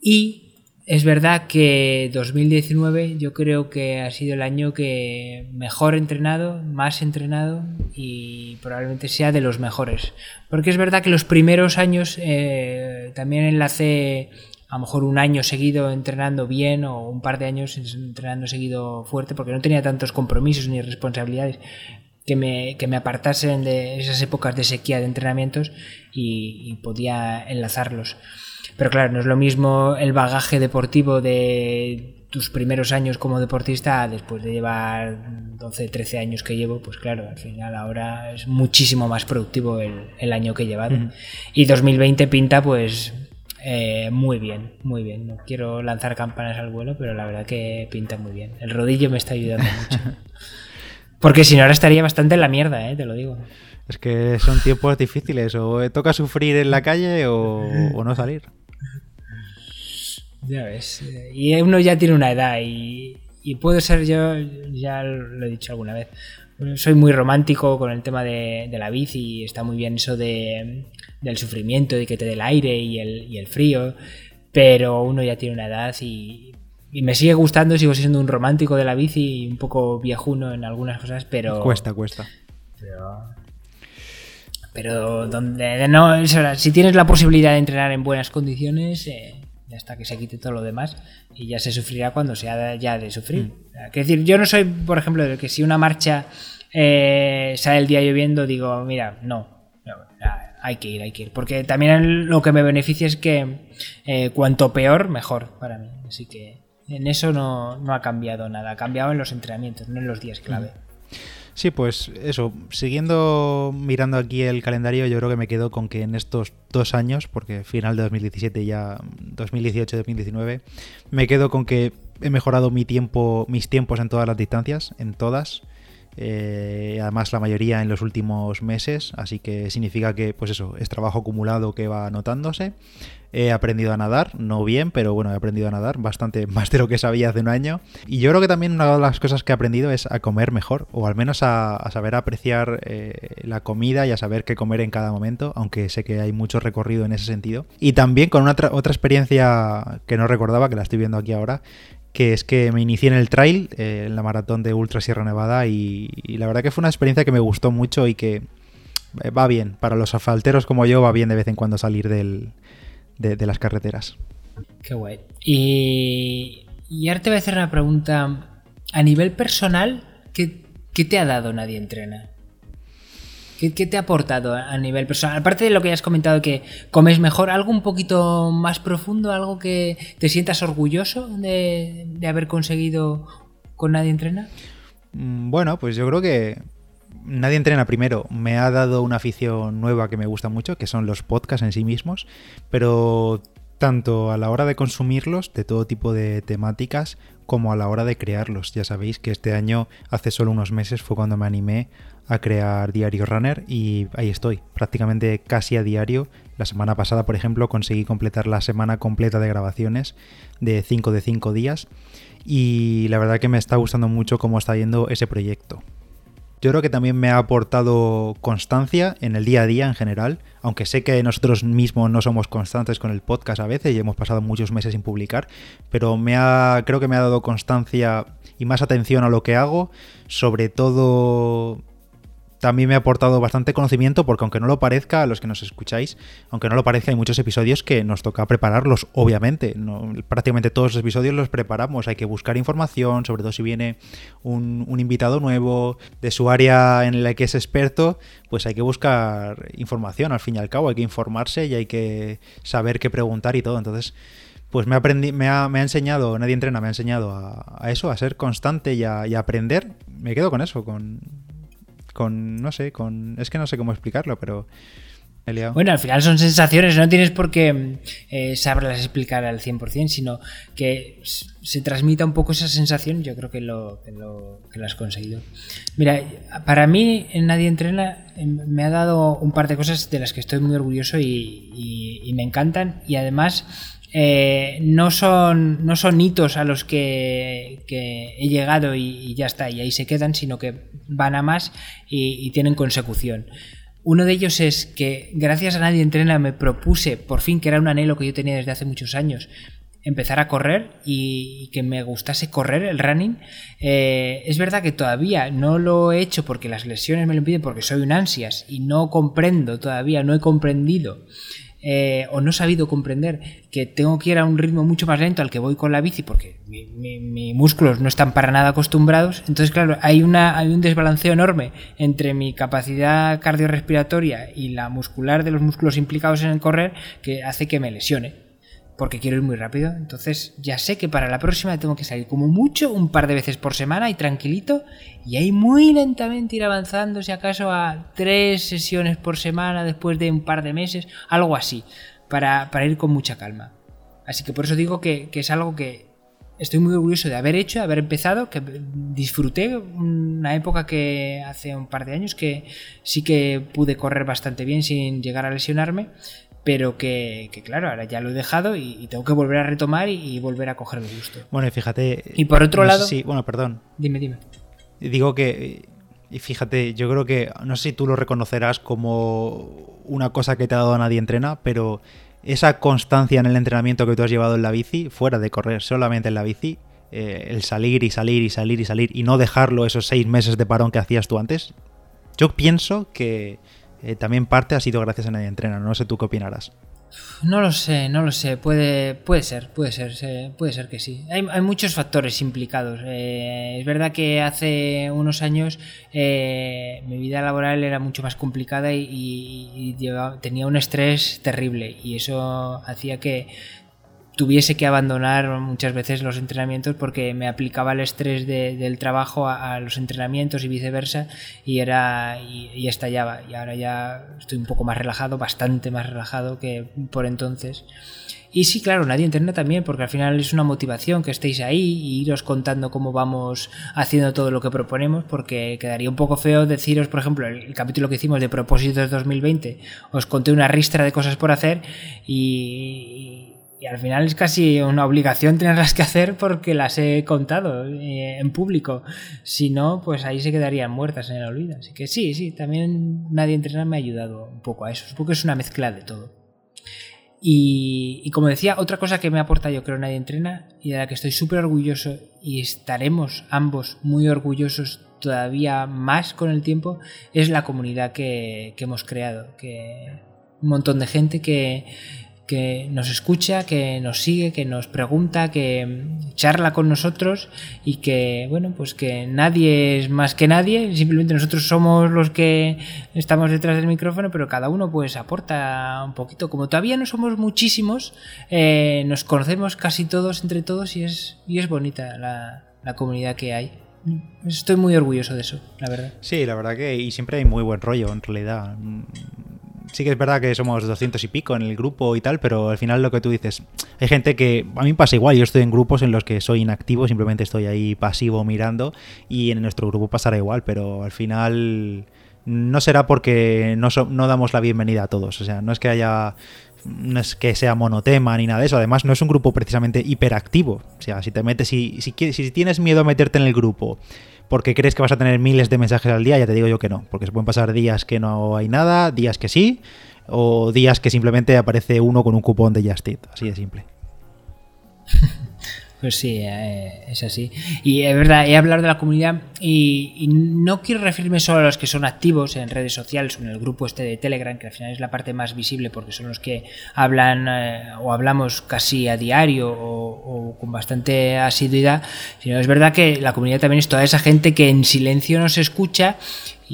[0.00, 0.41] Y
[0.86, 7.02] es verdad que 2019 yo creo que ha sido el año que mejor entrenado, más
[7.02, 7.62] entrenado
[7.94, 10.12] y probablemente sea de los mejores.
[10.50, 14.30] Porque es verdad que los primeros años eh, también enlacé
[14.68, 19.04] a lo mejor un año seguido entrenando bien o un par de años entrenando seguido
[19.04, 21.58] fuerte porque no tenía tantos compromisos ni responsabilidades
[22.26, 25.72] que me, que me apartasen de esas épocas de sequía de entrenamientos
[26.12, 28.16] y, y podía enlazarlos.
[28.76, 34.08] Pero claro, no es lo mismo el bagaje deportivo de tus primeros años como deportista
[34.08, 35.18] después de llevar
[35.58, 40.06] 12, 13 años que llevo, pues claro, al final ahora es muchísimo más productivo el,
[40.18, 40.96] el año que he llevado.
[41.52, 43.12] Y 2020 pinta pues
[43.64, 45.26] eh, muy bien, muy bien.
[45.26, 48.52] No quiero lanzar campanas al vuelo, pero la verdad que pinta muy bien.
[48.60, 50.00] El rodillo me está ayudando mucho.
[51.22, 53.38] Porque si no, ahora estaría bastante en la mierda, eh, te lo digo.
[53.88, 55.54] Es que son tiempos difíciles.
[55.54, 57.62] O toca sufrir en la calle o,
[57.94, 58.42] o no salir.
[60.42, 61.02] Ya ves.
[61.32, 64.34] Y uno ya tiene una edad y, y puedo ser yo,
[64.72, 66.08] ya lo he dicho alguna vez,
[66.76, 70.16] soy muy romántico con el tema de, de la bici y está muy bien eso
[70.16, 70.84] de,
[71.20, 73.94] del sufrimiento, de que te dé el aire y el, y el frío,
[74.52, 76.51] pero uno ya tiene una edad y,
[76.92, 80.52] y, me sigue gustando, sigo siendo un romántico de la bici y un poco viejuno
[80.52, 81.60] en algunas cosas, pero...
[81.60, 82.26] Cuesta, cuesta.
[82.78, 83.24] Pero,
[84.72, 89.06] pero donde no, si tienes la posibilidad de entrenar en buenas condiciones...
[89.06, 89.38] Eh,
[89.74, 90.96] hasta que se quite todo lo demás
[91.34, 93.44] y ya se sufrirá cuando sea ya de sufrir.
[93.44, 93.86] Mm.
[93.86, 96.26] Es decir, yo no soy, por ejemplo, de que si una marcha
[96.72, 99.48] eh, sale el día lloviendo, digo, mira, no,
[99.84, 99.94] no,
[100.62, 101.32] hay que ir, hay que ir.
[101.32, 103.58] Porque también lo que me beneficia es que
[104.04, 105.88] eh, cuanto peor, mejor para mí.
[106.06, 108.72] Así que en eso no, no, ha cambiado nada.
[108.72, 110.70] Ha cambiado en los entrenamientos, no en los días clave.
[111.54, 116.02] Sí, pues eso, siguiendo mirando aquí el calendario, yo creo que me quedo con que
[116.02, 118.98] en estos dos años, porque final de 2017 ya
[119.36, 120.62] 2018-2019,
[121.10, 121.92] me quedo con que
[122.22, 125.62] he mejorado mi tiempo, mis tiempos en todas las distancias, en todas.
[126.16, 130.88] Eh, además la mayoría en los últimos meses, así que significa que pues eso, es
[130.88, 132.72] trabajo acumulado que va notándose.
[133.34, 136.78] He aprendido a nadar, no bien, pero bueno, he aprendido a nadar bastante más de
[136.78, 137.80] lo que sabía hace un año.
[138.06, 140.52] Y yo creo que también una de las cosas que he aprendido es a comer
[140.52, 144.82] mejor, o al menos a, saber apreciar eh, la comida y a saber qué comer
[144.82, 147.64] en cada momento, aunque sé que hay mucho recorrido en ese sentido.
[147.80, 151.62] Y también con una otra experiencia que no recordaba, que la estoy viendo aquí ahora,
[152.12, 155.24] que es que me inicié en el trail, eh, en la maratón de Ultra Sierra
[155.24, 158.42] Nevada, y, la verdad que fue una experiencia que me gustó mucho y que
[159.22, 159.76] eh, va bien.
[159.80, 162.52] Para los asfalteros como yo, va bien de vez en cuando salir del,
[163.18, 164.16] de, de, las carreteras.
[164.82, 165.20] Qué guay.
[165.44, 168.48] Y, y, ahora te voy a hacer una pregunta.
[168.92, 172.31] A nivel personal, ¿qué, qué te ha dado Nadie Entrena?
[173.62, 175.36] ¿Qué, ¿Qué, te ha aportado a nivel personal?
[175.38, 179.30] Aparte de lo que ya has comentado, que comes mejor, ¿algo un poquito más profundo?
[179.30, 183.28] ¿Algo que te sientas orgulloso de, de haber conseguido
[183.76, 184.48] con Nadie Entrena?
[185.12, 186.60] Mm, Bueno, pues yo creo que
[187.24, 191.06] Nadie Entrena primero me ha dado una afición nueva que me gusta mucho, que son
[191.06, 192.26] los podcasts en sí mismos,
[192.68, 193.44] pero
[193.78, 198.04] tanto a la hora de consumirlos, de todo tipo de temáticas, como a la hora
[198.04, 198.72] de crearlos.
[198.74, 201.88] Ya sabéis que este año, hace solo unos meses, fue cuando me animé
[202.28, 206.28] a crear Diario Runner y ahí estoy, prácticamente casi a diario.
[206.56, 210.14] La semana pasada, por ejemplo, conseguí completar la semana completa de grabaciones
[210.60, 211.88] de 5 de 5 días
[212.44, 215.82] y la verdad que me está gustando mucho cómo está yendo ese proyecto.
[216.62, 220.38] Yo creo que también me ha aportado constancia en el día a día en general,
[220.60, 224.14] aunque sé que nosotros mismos no somos constantes con el podcast a veces y hemos
[224.14, 225.48] pasado muchos meses sin publicar,
[225.90, 228.26] pero me ha, creo que me ha dado constancia
[228.60, 229.90] y más atención a lo que hago,
[230.28, 231.82] sobre todo
[232.62, 235.64] también me ha aportado bastante conocimiento porque aunque no lo parezca, a los que nos
[235.64, 236.16] escucháis,
[236.48, 239.74] aunque no lo parezca, hay muchos episodios que nos toca prepararlos, obviamente.
[240.28, 243.96] Prácticamente todos los episodios los preparamos, hay que buscar información, sobre todo si viene
[244.44, 249.72] un, invitado nuevo de su área en la que es experto, pues hay que buscar
[249.74, 253.56] información, al fin y al cabo, hay que informarse y hay que saber qué preguntar
[253.56, 253.76] y todo.
[253.76, 254.14] Entonces,
[254.70, 257.90] pues me, aprendí, me, ha, me ha enseñado, nadie entrena, me ha enseñado a, a
[257.90, 259.94] eso, a ser constante y a, y a aprender.
[260.06, 261.18] Me quedo con eso, con
[262.12, 263.36] con, no sé, con...
[263.38, 264.66] Es que no sé cómo explicarlo, pero...
[265.74, 267.98] Bueno, al final son sensaciones, no tienes por qué
[268.30, 270.38] eh, saberlas explicar al 100%, sino
[270.76, 274.86] que se transmita un poco esa sensación, yo creo que lo, que lo, que lo
[274.86, 275.40] has conseguido.
[275.96, 276.22] Mira,
[276.64, 280.38] para mí en Nadie Entrena me ha dado un par de cosas de las que
[280.38, 283.66] estoy muy orgulloso y, y me encantan y además
[284.12, 289.70] eh, no, son, no son hitos a los que, que he llegado y, ya está,
[289.70, 291.72] y ahí se quedan, sino que van a más
[292.08, 293.46] y, y, tienen consecución.
[294.04, 297.78] Uno de ellos es que gracias a Nadie Entrena me propuse, por fin, que era
[297.78, 299.48] un anhelo que yo tenía desde hace muchos años,
[300.04, 303.38] empezar a correr y, que me gustase correr el running.
[303.80, 307.62] Eh, es verdad que todavía no lo he hecho porque las lesiones me lo impiden,
[307.62, 311.24] porque soy un ansias y no comprendo todavía, no he comprendido.
[311.82, 313.40] Eh, o no he sabido comprender
[313.72, 316.00] que tengo que ir a un ritmo mucho más lento al que voy con la
[316.00, 319.40] bici porque mis músculos no están para nada acostumbrados.
[319.40, 325.42] Entonces, claro, hay, una, hay un desbalanceo enorme entre mi capacidad cardiorrespiratoria y la muscular
[325.42, 328.41] de los músculos implicados en el correr que hace que me lesione
[329.02, 329.90] porque quiero ir muy rápido.
[329.90, 333.34] Entonces ya sé que para la próxima tengo que salir como mucho un par de
[333.34, 334.84] veces por semana y tranquilito
[335.26, 340.30] y ahí muy lentamente ir avanzando si acaso a tres sesiones por semana después de
[340.30, 341.82] un par de meses, algo así,
[342.28, 343.72] para, ir con mucha calma.
[344.24, 346.06] Así que por eso digo que, es algo que
[346.60, 351.74] estoy muy orgulloso de haber hecho, de haber empezado, que disfruté una época que hace
[351.74, 352.66] un par de años que
[353.02, 356.10] sí que pude correr bastante bien sin llegar a lesionarme
[356.64, 360.38] pero que, claro, ahora ya lo he dejado y, tengo que volver a retomar y,
[360.40, 361.40] volver a coger el gusto.
[361.50, 362.22] Bueno, y fíjate...
[362.34, 363.04] Y por otro lado...
[363.04, 363.80] Sí, bueno, perdón.
[363.98, 364.38] Dime, dime.
[365.00, 365.88] Digo que,
[366.30, 370.68] y fíjate, yo creo que, no sé si tú lo reconocerás como una cosa que
[370.68, 372.00] te ha dado a nadie entrena, pero
[372.42, 375.82] esa constancia en el entrenamiento que tú has llevado en la bici, fuera de correr,
[375.82, 376.78] solamente en la bici,
[377.10, 380.56] eh, el salir y salir y salir y salir y no dejarlo esos seis meses
[380.56, 381.74] de parón que hacías tú antes,
[382.38, 383.58] yo pienso que
[384.02, 385.78] eh, también parte ha sido gracias a Nadie Entrena.
[385.78, 386.72] No sé tú qué opinarás.
[387.42, 388.56] No lo sé, no lo sé.
[388.56, 391.26] Puede, puede ser, puede ser, puede ser que sí.
[391.30, 393.00] Hay, muchos factores implicados.
[393.04, 395.78] Eh, es verdad que hace unos años
[396.12, 399.96] eh, mi vida laboral era mucho más complicada y,
[400.40, 403.48] tenía un estrés terrible y eso hacía que
[404.42, 409.78] tuviese que abandonar muchas veces los entrenamientos porque me aplicaba el estrés del trabajo a,
[409.78, 411.28] los entrenamientos y viceversa
[411.64, 413.42] y era y, estallaba.
[413.48, 417.84] Y ahora ya estoy un poco más relajado bastante más relajado que por entonces.
[418.54, 421.80] Y sí, claro, nadie entrena también, porque al final es una motivación que estéis ahí
[421.80, 426.66] y iros contando cómo vamos haciendo todo lo que proponemos, porque quedaría un poco feo
[426.66, 429.78] deciros, por ejemplo, el, capítulo que hicimos de propósitos 2020,
[430.10, 431.80] os conté una ristra de cosas por hacer
[432.26, 433.31] y,
[433.82, 438.38] y al final es casi una obligación tenerlas que hacer porque las he contado eh,
[438.38, 439.02] en público.
[439.42, 441.78] Si no, pues ahí se quedarían muertas en el olvido.
[441.80, 445.08] Así que sí, sí, también nadie entrenar me ha ayudado un poco a eso.
[445.08, 446.32] Supongo que es una mezcla de todo.
[447.40, 451.08] Y, como decía, otra cosa que me aporta yo creo Nadie Entrena y de la
[451.08, 457.00] que estoy súper orgulloso y estaremos ambos muy orgullosos todavía más con el tiempo
[457.34, 459.56] es la comunidad que, que hemos creado.
[459.56, 460.20] Que
[460.62, 461.84] un montón de gente que,
[462.52, 467.48] que nos escucha, que nos sigue, que nos pregunta, que charla con nosotros
[467.82, 472.76] y que, bueno, pues que nadie es más que nadie, simplemente nosotros somos los que
[473.14, 476.50] estamos detrás del micrófono, pero cada uno pues aporta un poquito.
[476.50, 478.12] Como todavía no somos muchísimos,
[478.50, 483.34] eh, nos conocemos casi todos entre todos y es, y es bonita la, la comunidad
[483.34, 483.72] que hay.
[484.46, 486.12] Estoy muy orgulloso de eso, la verdad.
[486.20, 488.76] Sí, la verdad que y siempre hay muy buen rollo en realidad
[489.92, 492.70] sí que es verdad que somos 200 y pico en el grupo y tal, pero
[492.70, 493.62] al final lo que tú dices,
[494.00, 496.62] hay gente que a mí pasa igual, yo estoy en grupos en los que soy
[496.62, 498.92] inactivo, simplemente estoy ahí pasivo mirando
[499.28, 502.06] y en nuestro grupo pasará igual, pero al final
[502.44, 505.88] no será porque no, no damos la bienvenida a todos, o sea, no es que
[505.88, 506.34] haya
[506.84, 508.76] no es que sea monotema ni nada de eso.
[508.76, 510.82] Además, no es un grupo precisamente hiperactivo.
[510.98, 513.98] O sea, si te metes, si, si, si tienes miedo a meterte en el grupo
[514.52, 516.78] porque crees que vas a tener miles de mensajes al día, ya te digo yo
[516.78, 519.80] que no, porque se pueden pasar días que no hay nada, días que sí,
[520.28, 523.86] o días que simplemente aparece uno con un cupón de Just así de simple.
[526.02, 527.52] Pues sí, eh, es así.
[527.84, 531.78] Y es verdad, he hablado de la comunidad y, no quiero referirme solo a los
[531.78, 534.72] que son activos en redes sociales o en el grupo este de Telegram, que al
[534.72, 536.64] final es la parte más visible porque son los que
[536.96, 542.02] hablan eh, o hablamos casi a diario o, con bastante asiduidad,
[542.40, 545.56] sino es verdad que la comunidad también es toda esa gente que en silencio nos
[545.56, 546.16] escucha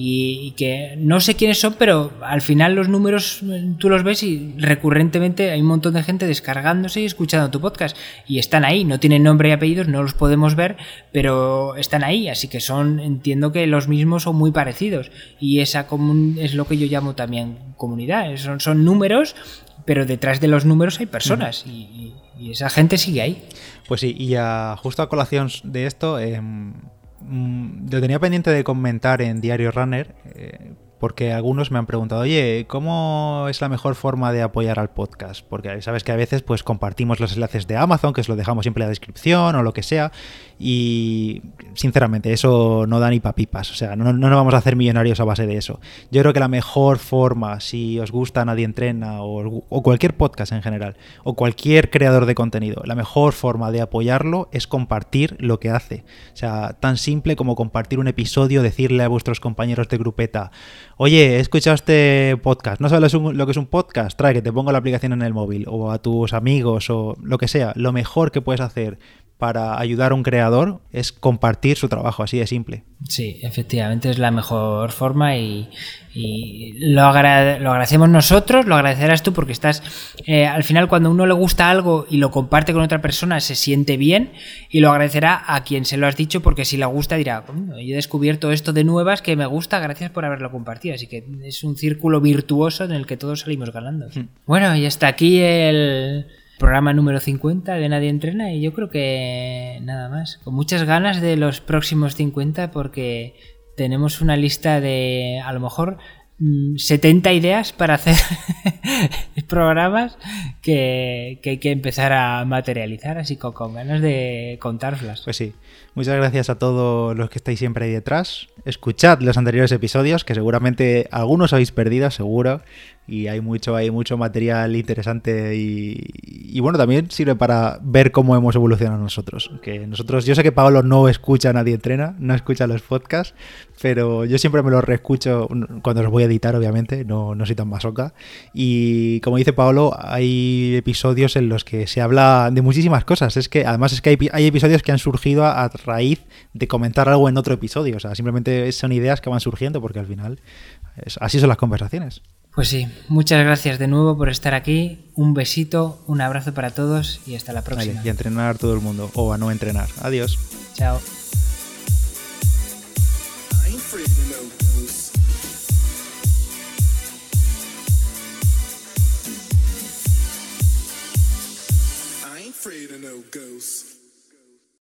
[0.00, 3.40] y, que no sé quiénes son, pero al final los números
[3.78, 7.96] tú los ves y recurrentemente hay un montón de gente descargándose y escuchando tu podcast.
[8.28, 10.76] Y están ahí, no tienen nombre y apellidos, no los podemos ver,
[11.12, 15.10] pero están ahí, así que son, entiendo que los mismos son muy parecidos.
[15.40, 15.88] Y esa
[16.38, 19.34] es lo que yo llamo también comunidad, son, son números,
[19.84, 21.66] pero detrás de los números hay personas.
[21.66, 22.14] Y,
[22.52, 23.42] esa gente sigue ahí.
[23.88, 24.36] Pues sí, y
[24.76, 26.72] justo a colación de esto, em,
[27.20, 32.22] Mm, lo tenía pendiente de comentar en Diario Runner, eh, porque algunos me han preguntado,
[32.22, 35.44] oye, ¿cómo es la mejor forma de apoyar al podcast?
[35.48, 38.64] Porque sabes que a veces pues compartimos los enlaces de Amazon, que os lo dejamos
[38.64, 40.12] siempre en la descripción o lo que sea,
[40.58, 41.42] y
[41.74, 45.20] sinceramente eso no da ni papipas, o sea, no, no nos vamos a hacer millonarios
[45.20, 45.80] a base de eso.
[46.10, 50.52] Yo creo que la mejor forma, si os gusta Nadie Entrena o, o cualquier podcast
[50.52, 55.60] en general, o cualquier creador de contenido, la mejor forma de apoyarlo es compartir lo
[55.60, 56.04] que hace.
[56.32, 60.50] O sea, tan simple como compartir un episodio, decirle a vuestros compañeros de grupeta,
[60.98, 64.18] oye, he escuchado este podcast, ¿no sabes lo que es un podcast?
[64.18, 67.38] Trae que te pongo la aplicación en el móvil, o a tus amigos, o lo
[67.38, 67.72] que sea.
[67.76, 68.98] Lo mejor que puedes hacer
[69.38, 72.82] para ayudar a un creador es compartir su trabajo, así de simple.
[73.08, 75.68] Sí, efectivamente es la mejor forma y,
[76.80, 79.84] lo, agradecemos nosotros, lo agradecerás tú porque estás,
[80.26, 83.54] eh, al final cuando uno le gusta algo y lo comparte con otra persona se
[83.54, 84.32] siente bien
[84.68, 87.76] y lo agradecerá a quien se lo has dicho porque si le gusta dirá, yo
[87.76, 90.96] he descubierto esto de nuevas que me gusta, gracias por haberlo compartido.
[90.96, 94.08] Así que es un círculo virtuoso en el que todos salimos ganando.
[94.12, 94.28] Hmm.
[94.44, 96.26] Bueno, y hasta aquí el
[96.58, 100.38] programa número 50 de Nadie Entrena y yo creo que nada más.
[100.44, 103.34] Con muchas ganas de los próximos 50 porque
[103.76, 105.98] tenemos una lista de a lo mejor
[106.76, 108.16] 70 mm, ideas para hacer
[109.48, 110.18] programas
[110.62, 115.22] que, hay que empezar a materializar, así con, con ganas de contároslas.
[115.22, 115.54] Pues sí,
[115.94, 118.48] muchas gracias a todos los que estáis siempre ahí detrás.
[118.64, 122.62] Escuchad los anteriores episodios, que seguramente algunos habéis perdido, seguro
[123.08, 128.54] y hay mucho, hay mucho material interesante y, bueno, también sirve para ver cómo hemos
[128.54, 129.50] evolucionado nosotros.
[129.62, 133.34] Que nosotros, yo sé que Pablo no escucha a nadie entrena, no escucha los podcasts,
[133.80, 135.48] pero yo siempre me los reescucho
[135.82, 138.12] cuando los voy a editar, obviamente, no, no soy tan masoca.
[138.52, 143.38] Y como dice Pablo, hay episodios en los que se habla de muchísimas cosas.
[143.38, 146.68] Es que además es que hay, hay episodios que han surgido a, a raíz de
[146.68, 147.96] comentar algo en otro episodio.
[147.96, 150.40] O sea, simplemente son ideas que van surgiendo porque al final
[151.04, 152.22] es, así son las conversaciones.
[152.58, 154.98] Pues sí, muchas gracias de nuevo por estar aquí.
[155.14, 158.02] Un besito, un abrazo para todos y hasta la próxima.
[158.02, 159.88] y a entrenar todo el mundo o a no entrenar.
[160.02, 160.36] Adiós.
[160.74, 161.00] Chao.